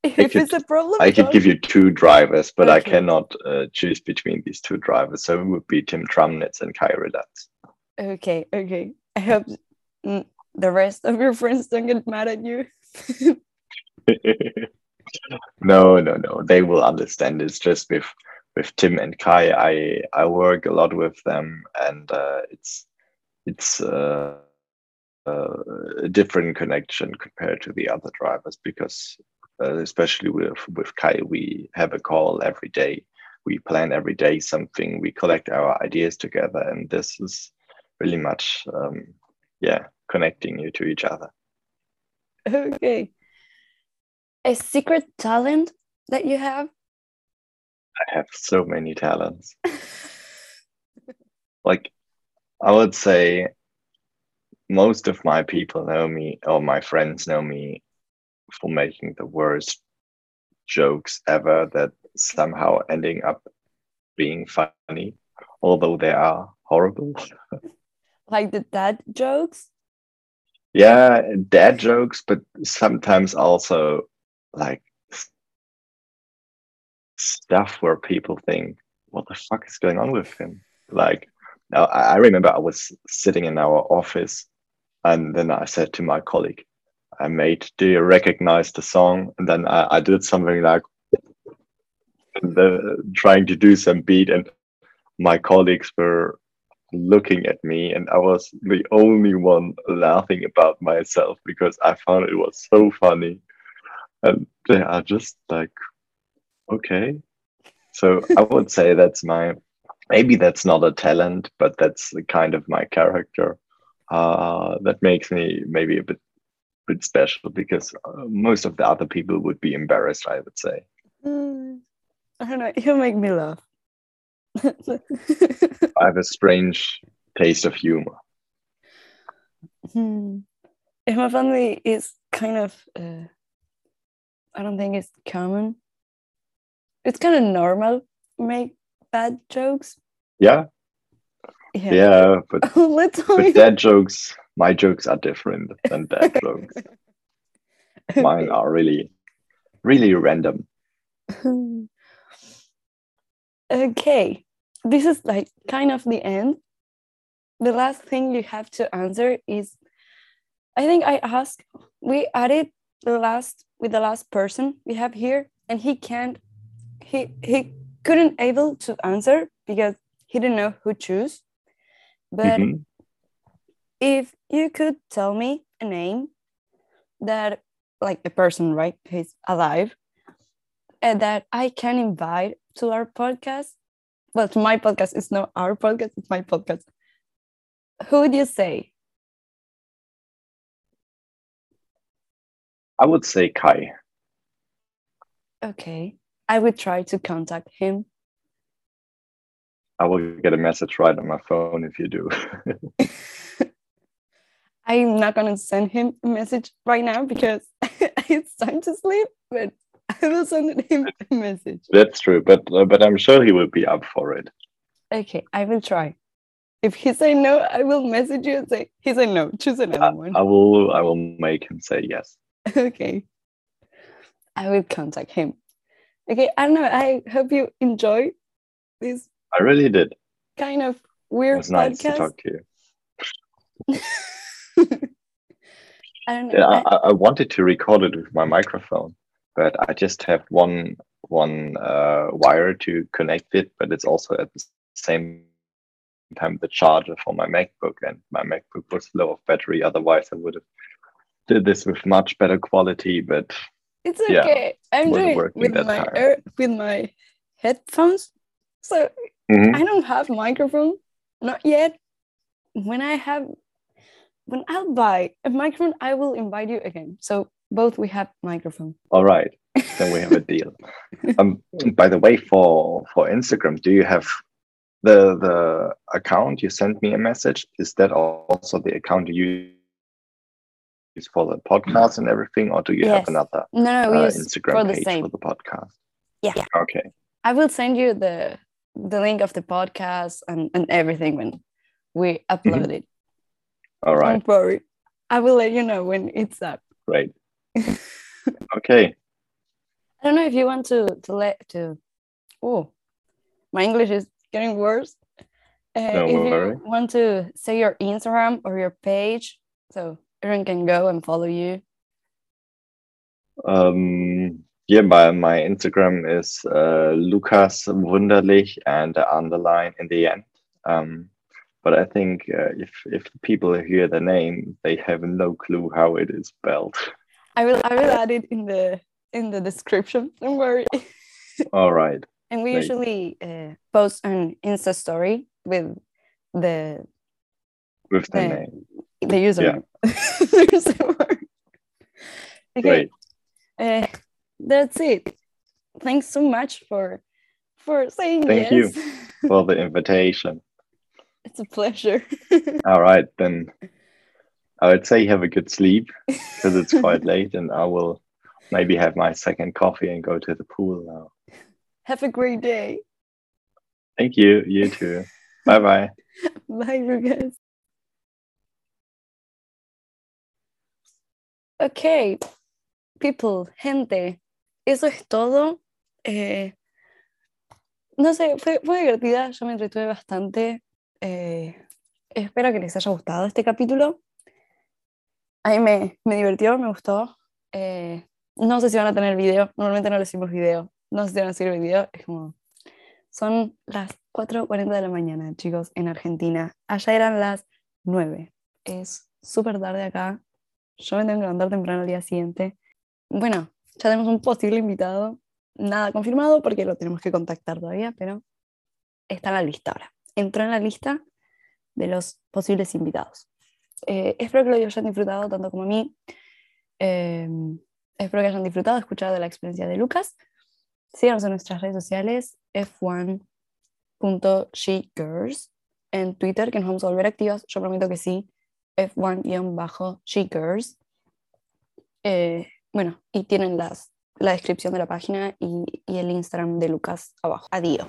if 0.03 0.31
could- 0.31 0.41
it's 0.41 0.53
a 0.53 0.61
problem 0.61 0.99
I 0.99 1.11
could 1.11 1.31
give 1.31 1.45
you 1.45 1.57
two 1.59 1.91
drivers, 1.91 2.51
but 2.55 2.69
I 2.69 2.79
cannot 2.79 3.33
uh, 3.45 3.65
choose 3.71 3.99
between 4.01 4.41
these 4.45 4.59
two 4.61 4.77
drivers. 4.77 5.23
So 5.23 5.39
it 5.39 5.45
would 5.45 5.67
be 5.67 5.81
Tim 5.81 6.05
Tramnitz 6.07 6.61
and 6.61 6.73
Kai 6.73 6.93
Rilatz. 6.97 7.47
okay 7.99 8.45
okay 8.53 8.93
i 9.15 9.19
hope 9.19 9.45
the 10.03 10.71
rest 10.71 11.05
of 11.05 11.19
your 11.19 11.33
friends 11.33 11.67
don't 11.67 11.87
get 11.87 12.07
mad 12.07 12.27
at 12.27 12.43
you 12.43 12.65
no, 15.61 15.99
no, 15.99 16.15
no. 16.15 16.43
They 16.43 16.61
will 16.61 16.83
understand. 16.83 17.41
It's 17.41 17.59
just 17.59 17.89
with 17.89 18.05
with 18.55 18.75
Tim 18.75 18.99
and 18.99 19.17
Kai. 19.17 19.51
I 19.51 20.01
I 20.13 20.25
work 20.25 20.65
a 20.65 20.73
lot 20.73 20.93
with 20.93 21.21
them, 21.23 21.63
and 21.79 22.11
uh, 22.11 22.41
it's 22.51 22.85
it's 23.45 23.81
uh, 23.81 24.35
uh, 25.25 25.57
a 26.03 26.09
different 26.09 26.55
connection 26.55 27.13
compared 27.15 27.61
to 27.63 27.73
the 27.73 27.89
other 27.89 28.09
drivers 28.19 28.57
because 28.63 29.17
uh, 29.61 29.77
especially 29.77 30.29
with 30.29 30.57
with 30.69 30.95
Kai, 30.95 31.19
we 31.25 31.69
have 31.73 31.93
a 31.93 31.99
call 31.99 32.41
every 32.43 32.69
day. 32.69 33.05
We 33.45 33.59
plan 33.59 33.91
every 33.91 34.15
day 34.15 34.39
something. 34.39 35.01
We 35.01 35.11
collect 35.11 35.49
our 35.49 35.81
ideas 35.83 36.17
together, 36.17 36.59
and 36.59 36.89
this 36.89 37.19
is 37.19 37.51
really 38.03 38.17
much 38.17 38.65
um, 38.73 39.13
yeah 39.61 39.83
connecting 40.11 40.59
you 40.59 40.69
to 40.71 40.83
each 40.83 41.05
other. 41.05 41.29
okay 42.47 43.11
a 44.45 44.53
secret 44.53 45.05
talent 45.17 45.71
that 46.09 46.25
you 46.25 46.37
have 46.37 46.67
I 47.95 48.15
have 48.15 48.25
so 48.31 48.65
many 48.65 48.95
talents. 48.95 49.55
like 51.63 51.91
I 52.61 52.71
would 52.71 52.95
say 52.95 53.47
most 54.67 55.07
of 55.07 55.23
my 55.23 55.43
people 55.43 55.85
know 55.85 56.07
me 56.07 56.39
or 56.45 56.61
my 56.61 56.81
friends 56.81 57.27
know 57.27 57.41
me 57.41 57.83
for 58.51 58.69
making 58.69 59.15
the 59.17 59.25
worst 59.25 59.81
jokes 60.67 61.21
ever 61.27 61.69
that 61.73 61.91
somehow 62.17 62.79
ending 62.89 63.23
up 63.23 63.41
being 64.17 64.47
funny, 64.47 65.15
although 65.61 65.97
they 65.97 66.11
are 66.11 66.49
horrible. 66.63 67.13
like 68.33 68.51
the 68.51 68.65
dad 68.77 68.99
jokes 69.13 69.69
yeah, 70.73 71.21
dad 71.49 71.77
jokes, 71.77 72.23
but 72.25 72.41
sometimes 72.63 73.35
also 73.35 74.09
like 74.53 74.81
stuff 77.17 77.77
where 77.79 77.95
people 77.95 78.39
think, 78.45 78.77
what 79.09 79.25
the 79.27 79.35
fuck 79.35 79.65
is 79.67 79.77
going 79.77 79.99
on 79.99 80.11
with 80.11 80.33
him? 80.33 80.61
Like, 80.91 81.29
I 81.71 82.17
remember 82.17 82.51
I 82.51 82.57
was 82.59 82.91
sitting 83.07 83.45
in 83.45 83.57
our 83.57 83.85
office 83.91 84.47
and 85.03 85.35
then 85.35 85.51
I 85.51 85.65
said 85.65 85.93
to 85.93 86.01
my 86.01 86.21
colleague, 86.21 86.65
I 87.19 87.27
made, 87.27 87.69
do 87.77 87.87
you 87.87 88.01
recognize 88.01 88.71
the 88.71 88.81
song? 88.81 89.33
And 89.37 89.47
then 89.47 89.67
I, 89.67 89.97
I 89.97 89.99
did 89.99 90.23
something 90.23 90.61
like 90.61 90.81
and, 92.41 92.57
uh, 92.57 92.79
trying 93.15 93.45
to 93.45 93.55
do 93.55 93.75
some 93.75 94.01
beat 94.01 94.29
and 94.29 94.49
my 95.19 95.37
colleagues 95.37 95.91
were 95.95 96.39
looking 96.93 97.45
at 97.45 97.63
me 97.63 97.93
and 97.93 98.09
I 98.09 98.17
was 98.17 98.49
the 98.61 98.85
only 98.91 99.35
one 99.35 99.73
laughing 99.87 100.43
about 100.45 100.81
myself 100.81 101.39
because 101.45 101.77
I 101.83 101.95
found 101.95 102.29
it 102.29 102.35
was 102.35 102.67
so 102.73 102.91
funny. 102.91 103.39
And 104.21 104.47
they 104.69 104.81
are 104.81 105.01
just 105.01 105.37
like, 105.49 105.71
okay. 106.71 107.19
So 107.93 108.21
I 108.37 108.41
would 108.41 108.71
say 108.71 108.93
that's 108.93 109.23
my 109.23 109.55
maybe 110.09 110.35
that's 110.35 110.65
not 110.65 110.83
a 110.83 110.91
talent, 110.91 111.49
but 111.59 111.75
that's 111.77 112.09
the 112.11 112.23
kind 112.23 112.53
of 112.53 112.67
my 112.69 112.85
character. 112.85 113.57
Uh, 114.11 114.77
that 114.81 115.01
makes 115.01 115.31
me 115.31 115.63
maybe 115.67 115.97
a 115.97 116.03
bit 116.03 116.19
bit 116.87 117.03
special 117.03 117.49
because 117.49 117.93
uh, 118.05 118.25
most 118.27 118.65
of 118.65 118.75
the 118.77 118.85
other 118.87 119.05
people 119.05 119.39
would 119.39 119.59
be 119.61 119.73
embarrassed, 119.73 120.27
I 120.27 120.39
would 120.41 120.57
say. 120.59 120.83
Mm, 121.25 121.79
i 122.39 122.45
don't 122.45 122.59
know 122.59 122.73
you 122.75 122.97
make 122.97 123.15
me 123.15 123.31
laugh 123.31 123.61
I 124.63 126.05
have 126.05 126.17
a 126.17 126.23
strange 126.23 127.01
taste 127.37 127.65
of 127.65 127.75
humor. 127.75 128.15
Hmm. 129.91 130.39
In 131.05 131.15
my 131.17 131.29
family 131.29 131.81
is 131.83 132.13
kind 132.31 132.57
of 132.57 132.75
uh, 132.97 133.27
I 134.55 134.63
don't 134.63 134.77
think 134.77 134.95
it's 134.95 135.09
common. 135.27 135.75
It's 137.03 137.19
kind 137.19 137.35
of 137.35 137.43
normal 137.43 138.05
make 138.37 138.75
bad 139.11 139.39
jokes. 139.49 139.97
Yeah, 140.39 140.65
Yeah. 141.73 141.93
yeah, 141.93 142.35
but 142.49 142.75
Let's 142.77 143.21
tell 143.25 143.37
but 143.37 143.53
dad 143.53 143.77
jokes, 143.77 144.35
my 144.55 144.73
jokes 144.73 145.07
are 145.07 145.17
different 145.17 145.71
than 145.89 146.05
dad 146.07 146.39
jokes. 146.43 146.75
Mine 148.15 148.49
are 148.49 148.69
really, 148.69 149.11
really 149.83 150.13
random. 150.13 150.67
Okay. 153.73 154.45
This 154.83 155.05
is 155.05 155.21
like 155.23 155.49
kind 155.67 155.91
of 155.91 156.03
the 156.03 156.21
end. 156.21 156.57
The 157.59 157.71
last 157.71 158.01
thing 158.03 158.31
you 158.35 158.43
have 158.43 158.69
to 158.71 158.93
answer 158.93 159.37
is 159.47 159.75
I 160.75 160.85
think 160.85 161.03
I 161.05 161.17
asked 161.17 161.63
we 162.01 162.27
added 162.33 162.67
the 163.05 163.17
last 163.19 163.65
with 163.79 163.91
the 163.91 163.99
last 163.99 164.31
person 164.31 164.75
we 164.85 164.95
have 164.95 165.13
here 165.13 165.49
and 165.69 165.79
he 165.79 165.95
can't 165.95 166.37
he 167.03 167.35
he 167.43 167.73
couldn't 168.03 168.39
able 168.39 168.75
to 168.77 168.95
answer 169.05 169.47
because 169.67 169.95
he 170.25 170.39
didn't 170.39 170.57
know 170.57 170.73
who 170.83 170.93
choose. 170.93 171.41
But 172.31 172.59
Mhm. 172.59 172.85
if 173.99 174.35
you 174.49 174.69
could 174.69 174.95
tell 175.09 175.33
me 175.33 175.63
a 175.79 175.85
name 175.85 176.29
that 177.21 177.61
like 178.01 178.19
a 178.25 178.29
person 178.29 178.73
right 178.73 178.95
who's 179.09 179.33
alive 179.47 179.95
and 181.01 181.21
that 181.21 181.45
i 181.53 181.69
can 181.69 181.97
invite 181.97 182.57
to 182.75 182.89
our 182.89 183.05
podcast. 183.05 183.71
Well 184.33 184.47
to 184.49 184.59
my 184.59 184.77
podcast 184.77 185.15
it's 185.15 185.31
not 185.31 185.51
our 185.55 185.75
podcast 185.75 186.11
it's 186.17 186.29
my 186.29 186.41
podcast. 186.41 186.83
Who 188.07 188.21
would 188.21 188.33
you 188.33 188.45
say? 188.45 188.91
I 192.99 193.05
would 193.05 193.25
say 193.25 193.49
Kai. 193.49 193.93
okay. 195.63 196.15
I 196.47 196.59
would 196.59 196.77
try 196.77 197.03
to 197.03 197.19
contact 197.19 197.69
him. 197.77 198.05
I 199.99 200.05
will 200.05 200.35
get 200.37 200.53
a 200.53 200.57
message 200.57 200.99
right 200.99 201.17
on 201.17 201.27
my 201.27 201.39
phone 201.47 201.83
if 201.85 201.99
you 201.99 202.07
do. 202.07 202.29
i'm 204.85 205.17
not 205.17 205.35
going 205.35 205.47
to 205.47 205.57
send 205.57 205.91
him 205.91 206.13
a 206.23 206.27
message 206.27 206.71
right 206.85 207.03
now 207.03 207.23
because 207.25 207.61
it's 208.29 208.55
time 208.55 208.81
to 208.81 208.95
sleep 208.95 209.27
but 209.49 209.71
i 210.21 210.27
will 210.27 210.45
send 210.45 210.81
him 210.89 211.07
a 211.31 211.35
message 211.35 211.81
That's 211.89 212.19
true, 212.19 212.41
but 212.41 212.61
uh, 212.73 212.85
but 212.85 213.01
I'm 213.03 213.17
sure 213.17 213.43
he 213.43 213.51
will 213.51 213.67
be 213.67 213.85
up 213.85 214.03
for 214.13 214.33
it. 214.33 214.49
okay 215.13 215.43
i 215.53 215.65
will 215.65 215.81
try 215.81 216.15
if 216.81 216.95
he 216.95 217.13
say 217.13 217.33
no 217.33 217.59
i 217.59 217.83
will 217.83 218.03
message 218.03 218.45
you 218.47 218.57
and 218.57 218.67
say 218.69 218.89
he 218.99 219.13
said 219.13 219.29
no 219.29 219.51
choose 219.59 219.79
another 219.79 220.15
one 220.15 220.35
I 220.35 220.41
will 220.41 220.91
I 220.91 221.01
will 221.01 221.15
make 221.15 221.69
him 221.69 221.79
say 221.81 221.99
yes. 222.09 222.37
okay. 222.77 223.25
I 224.55 224.69
will 224.69 224.83
contact 224.83 225.31
him. 225.31 225.53
Okay, 226.29 226.49
I 226.57 226.65
don't 226.65 226.75
know. 226.75 226.83
I 226.83 227.21
hope 227.35 227.51
you 227.51 227.69
enjoy 227.81 228.31
this 229.01 229.27
I 229.57 229.63
really 229.63 229.89
did. 229.89 230.13
kind 230.57 230.81
of 230.83 230.95
It 230.95 231.01
weird 231.29 231.57
was 231.57 231.71
nice 231.71 231.97
to 231.99 232.13
talk 232.13 232.37
to 232.43 232.51
you. 232.53 232.59
I 236.27 236.33
don't 236.35 236.47
know. 236.47 236.53
Yeah, 236.59 236.81
I- 236.85 237.09
I 237.09 237.11
wanted 237.11 237.49
to 237.51 237.63
record 237.63 238.03
it 238.03 238.15
with 238.15 238.33
my 238.33 238.45
microphone, 238.45 239.15
but 239.55 239.75
I 239.89 239.93
just 239.93 240.23
have 240.23 240.43
one 240.49 240.97
one 241.29 241.77
uh, 241.77 242.27
wire 242.31 242.73
to 242.73 243.07
connect 243.13 243.55
it, 243.55 243.71
but 243.79 243.91
it's 243.91 244.05
also 244.05 244.35
at 244.37 244.53
the 244.53 244.63
same 244.95 245.45
time 246.35 246.57
the 246.61 246.67
charger 246.67 247.15
for 247.23 247.33
my 247.33 247.47
MacBook, 247.47 247.97
and 248.01 248.21
my 248.31 248.43
MacBook 248.43 248.91
was 248.91 249.09
low 249.13 249.31
of 249.33 249.45
battery. 249.45 249.83
Otherwise, 249.83 250.29
I 250.31 250.35
would 250.35 250.55
have 250.55 250.63
did 251.47 251.65
this 251.65 251.85
with 251.85 252.05
much 252.05 252.37
better 252.37 252.57
quality. 252.57 253.21
But 253.21 253.53
It's 254.03 254.21
Yeah, 254.27 254.41
okay. 254.41 254.77
I'm 254.91 255.11
doing 255.11 255.51
with 255.55 255.85
my 255.85 256.05
air, 256.13 256.37
with 256.57 256.71
my 256.71 257.13
headphones. 257.55 258.31
So 258.81 259.09
Mhm. 259.49 259.75
I 259.75 259.83
don't 259.85 260.03
have 260.03 260.29
microphone, 260.29 260.99
not 261.41 261.65
yet. 261.65 261.97
When 262.73 263.01
I 263.01 263.15
have, 263.15 263.47
when 264.45 264.65
I'll 264.67 264.91
buy 264.93 265.35
a 265.43 265.49
microphone, 265.49 265.93
I 266.01 266.15
will 266.15 266.33
invite 266.33 266.69
you 266.69 266.81
again. 266.83 267.17
So 267.21 267.47
both 267.73 267.97
we 267.97 268.07
have 268.17 268.29
microphone. 268.43 268.93
all 269.11 269.25
right, 269.25 269.51
then 269.97 270.13
we 270.13 270.19
have 270.25 270.31
a 270.31 270.39
deal. 270.53 270.71
um, 271.39 271.49
by 272.01 272.07
the 272.13 272.19
way, 272.25 272.35
for 272.37 273.03
for 273.13 273.23
Instagram, 273.37 273.75
do 273.81 273.91
you 273.91 274.03
have 274.13 274.25
the 275.07 275.17
the 275.45 275.57
account 276.17 276.61
you 276.63 276.69
sent 276.69 277.01
me 277.01 277.13
a 277.13 277.17
message? 277.29 277.65
Is 277.79 277.93
that 277.99 278.11
also 278.11 278.79
the 278.79 278.93
account 278.99 279.27
you 279.27 279.71
use 281.15 281.27
for 281.33 281.43
the 281.51 281.57
podcast 281.71 282.17
and 282.19 282.27
everything, 282.29 282.71
or 282.71 282.81
do 282.81 282.93
you 282.93 283.05
Yes. 283.05 283.19
have 283.19 283.27
another 283.27 283.65
No, 283.73 283.91
no, 283.97 284.11
we 284.11 284.17
uh, 284.17 284.25
use 284.25 284.37
Instagram 284.37 284.73
for 284.77 284.83
the 284.87 284.93
page 284.93 285.03
same. 285.09 285.23
for 285.23 285.29
the 285.29 285.43
podcast? 285.49 285.91
Yeah. 286.41 286.53
Okay. 286.83 287.05
I 287.43 287.51
will 287.53 287.69
send 287.69 287.97
you 287.97 288.13
the 288.13 288.57
the 288.95 289.19
link 289.21 289.41
of 289.41 289.51
the 289.53 289.61
podcast 289.61 290.41
and, 290.47 290.69
and 290.75 290.85
everything 290.89 291.35
when 291.39 291.51
we 292.13 292.45
upload 292.49 292.91
it. 292.91 293.05
All 294.05 294.15
right. 294.15 294.33
Don't 294.33 294.47
worry. 294.47 294.81
I 295.29 295.39
will 295.39 295.55
let 295.55 295.71
you 295.71 295.83
know 295.83 296.03
when 296.03 296.29
it's 296.41 296.61
up. 296.61 296.79
Great. 297.07 297.31
okay. 298.77 299.15
I 300.21 300.23
don't 300.23 300.35
know 300.35 300.45
if 300.45 300.53
you 300.53 300.65
want 300.65 300.85
to 300.87 301.07
to 301.23 301.35
let 301.35 301.67
to. 301.69 301.97
Oh, 302.61 302.91
my 303.71 303.83
English 303.83 304.09
is 304.09 304.27
getting 304.51 304.77
worse. 304.77 305.15
Uh, 305.95 306.25
if 306.25 306.31
worry. 306.31 306.69
you 306.69 306.81
want 306.85 307.11
to 307.11 307.51
say 307.55 307.79
your 307.79 307.95
Instagram 308.01 308.61
or 308.63 308.79
your 308.79 308.95
page, 309.03 309.59
so 309.91 310.17
everyone 310.41 310.65
can 310.65 310.85
go 310.85 311.07
and 311.07 311.23
follow 311.23 311.45
you. 311.45 311.81
Um, 313.65 314.63
yeah, 314.87 315.01
my, 315.01 315.31
my 315.31 315.59
Instagram 315.59 316.39
is 316.39 316.59
uh, 316.65 317.11
Lukas 317.11 317.85
Wunderlich 317.85 318.77
and 318.85 319.13
the 319.13 319.31
underline 319.31 319.93
in 319.99 320.07
the 320.07 320.27
end. 320.27 320.43
Um, 320.85 321.29
but 321.83 321.93
I 321.93 322.05
think 322.05 322.43
uh, 322.53 322.71
if 322.77 322.91
if 323.05 323.23
people 323.41 323.73
hear 323.73 324.07
the 324.07 324.19
name, 324.19 324.77
they 324.83 324.95
have 325.05 325.21
no 325.21 325.53
clue 325.53 325.91
how 325.93 326.15
it 326.15 326.29
is 326.29 326.47
spelled. 326.47 326.95
I 327.55 327.65
will 327.65 327.81
I 327.83 327.95
will 327.95 328.11
add 328.11 328.31
it 328.31 328.45
in 328.45 328.65
the 328.65 328.99
in 329.31 329.51
the 329.51 329.61
description. 329.61 330.31
Don't 330.41 330.57
worry. 330.57 330.85
All 331.71 331.91
right. 331.93 332.23
And 332.51 332.61
we 332.61 332.73
Great. 332.73 332.83
usually 332.83 333.37
uh, 333.41 333.73
post 333.91 334.23
an 334.23 334.55
Insta 334.63 334.93
story 334.93 335.47
with 335.65 335.97
the 336.53 337.03
With 338.11 338.27
the 338.29 338.39
the, 338.39 338.47
name. 338.47 338.85
the 339.21 339.37
username. 339.37 339.83
Word. 341.19 341.47
Okay. 342.77 342.81
Great. 342.81 343.09
Uh, 343.79 344.05
that's 344.59 344.99
it. 344.99 345.35
Thanks 345.99 346.29
so 346.29 346.43
much 346.47 346.83
for 346.87 347.21
for 347.77 348.09
saying 348.11 348.45
Thank 348.45 348.69
you. 348.71 348.91
For 349.47 349.65
the 349.65 349.75
invitation. 349.81 350.61
it's 351.45 351.59
a 351.59 351.65
pleasure. 351.65 352.23
All 352.85 353.01
right, 353.01 353.25
then 353.39 353.67
I 354.79 354.89
would 354.89 355.05
say 355.05 355.25
have 355.27 355.43
a 355.43 355.47
good 355.47 355.69
sleep 355.69 356.09
because 356.27 356.75
it's 356.75 356.93
quite 356.93 357.23
late 357.33 357.53
and 357.53 357.71
I 357.71 357.85
will 357.85 358.21
maybe 358.71 358.95
have 358.95 359.15
my 359.15 359.33
second 359.33 359.75
coffee 359.75 360.09
and 360.09 360.23
go 360.23 360.39
to 360.39 360.55
the 360.55 360.63
pool 360.63 361.03
now. 361.05 361.55
Have 362.03 362.23
a 362.23 362.29
great 362.29 362.61
day. 362.61 362.99
Thank 364.17 364.37
you. 364.37 364.63
You 364.67 364.89
too. 364.89 365.23
bye 365.65 365.79
bye. 365.79 366.09
Bye, 366.67 366.97
Lukas. 366.97 367.53
Ok, 371.79 372.39
people, 373.19 373.65
gente, 373.75 374.39
eso 374.85 375.07
es 375.07 375.27
todo. 375.27 375.81
Eh, 376.23 376.75
no 378.15 378.33
sé, 378.33 378.55
fue, 378.57 378.79
fue 378.83 379.01
divertida, 379.01 379.51
yo 379.51 379.65
me 379.65 379.73
entretuve 379.73 380.05
bastante. 380.05 380.81
Eh, 381.19 381.75
espero 382.29 382.71
que 382.71 382.79
les 382.79 382.95
haya 382.95 383.11
gustado 383.11 383.45
este 383.47 383.63
capítulo. 383.63 384.21
A 385.63 385.69
mí 385.69 385.79
me, 385.79 386.19
me 386.25 386.35
divirtió, 386.35 386.77
me 386.77 386.89
gustó. 386.89 387.37
Eh, 387.71 388.27
no 388.55 388.81
sé 388.81 388.89
si 388.89 388.97
van 388.97 389.07
a 389.07 389.13
tener 389.13 389.35
video, 389.37 389.71
normalmente 389.77 390.09
no 390.09 390.19
les 390.19 390.29
hicimos 390.29 390.51
video. 390.51 390.91
No 391.09 391.25
sé 391.25 391.33
si 391.33 391.39
van 391.39 391.47
a 391.47 391.51
hacer 391.51 391.79
video, 391.79 392.09
es 392.11 392.25
como... 392.25 392.55
Son 393.29 393.77
las 393.85 394.11
4.40 394.33 394.93
de 394.93 395.01
la 395.01 395.09
mañana, 395.09 395.55
chicos, 395.55 395.91
en 395.95 396.07
Argentina. 396.07 396.75
Allá 396.87 397.13
eran 397.13 397.39
las 397.39 397.65
9. 398.03 398.53
Es 398.83 399.29
súper 399.41 399.79
tarde 399.79 400.03
acá. 400.03 400.43
Yo 400.97 401.17
me 401.17 401.23
tengo 401.23 401.39
que 401.39 401.43
levantar 401.43 401.69
temprano 401.69 402.01
al 402.01 402.07
día 402.07 402.21
siguiente. 402.21 402.77
Bueno, 403.29 403.71
ya 403.95 404.09
tenemos 404.09 404.27
un 404.27 404.41
posible 404.41 404.77
invitado. 404.77 405.39
Nada 405.75 406.11
confirmado 406.11 406.61
porque 406.61 406.85
lo 406.85 406.95
tenemos 406.95 407.21
que 407.21 407.31
contactar 407.31 407.79
todavía, 407.79 408.13
pero 408.17 408.43
está 409.27 409.49
en 409.49 409.55
la 409.55 409.63
lista 409.63 409.91
ahora. 409.91 410.13
Entró 410.35 410.63
en 410.63 410.71
la 410.71 410.79
lista 410.79 411.23
de 411.95 412.07
los 412.07 412.39
posibles 412.51 412.93
invitados. 412.93 413.47
Eh, 414.07 414.35
espero 414.39 414.63
que 414.63 414.69
lo 414.69 414.75
hayan 414.75 415.05
disfrutado 415.05 415.49
tanto 415.49 415.71
como 415.71 415.83
a 415.83 415.85
mí. 415.85 416.15
Eh, 416.99 417.47
espero 418.17 418.43
que 418.43 418.47
hayan 418.47 418.63
disfrutado, 418.63 418.97
escuchado 418.97 419.37
la 419.39 419.45
experiencia 419.45 419.87
de 419.87 419.97
Lucas. 419.97 420.37
Síganos 421.13 421.43
en 421.43 421.49
nuestras 421.51 421.81
redes 421.81 421.95
sociales, 421.95 422.57
f1.shegirls, 422.73 425.71
en 426.11 426.35
Twitter, 426.35 426.71
que 426.71 426.79
nos 426.79 426.87
vamos 426.87 427.03
a 427.03 427.09
volver 427.09 427.27
activas. 427.27 427.65
Yo 427.67 427.81
prometo 427.81 428.09
que 428.09 428.17
sí, 428.17 428.49
f1-shegirls. 428.97 430.97
Eh, 432.23 432.67
bueno, 432.91 433.21
y 433.31 433.43
tienen 433.43 433.77
las, 433.77 434.11
la 434.39 434.53
descripción 434.53 434.93
de 434.93 434.99
la 434.99 435.07
página 435.07 435.55
y, 435.59 436.03
y 436.05 436.17
el 436.17 436.31
Instagram 436.31 436.79
de 436.79 436.89
Lucas 436.89 437.35
abajo. 437.41 437.67
Adiós. 437.69 438.07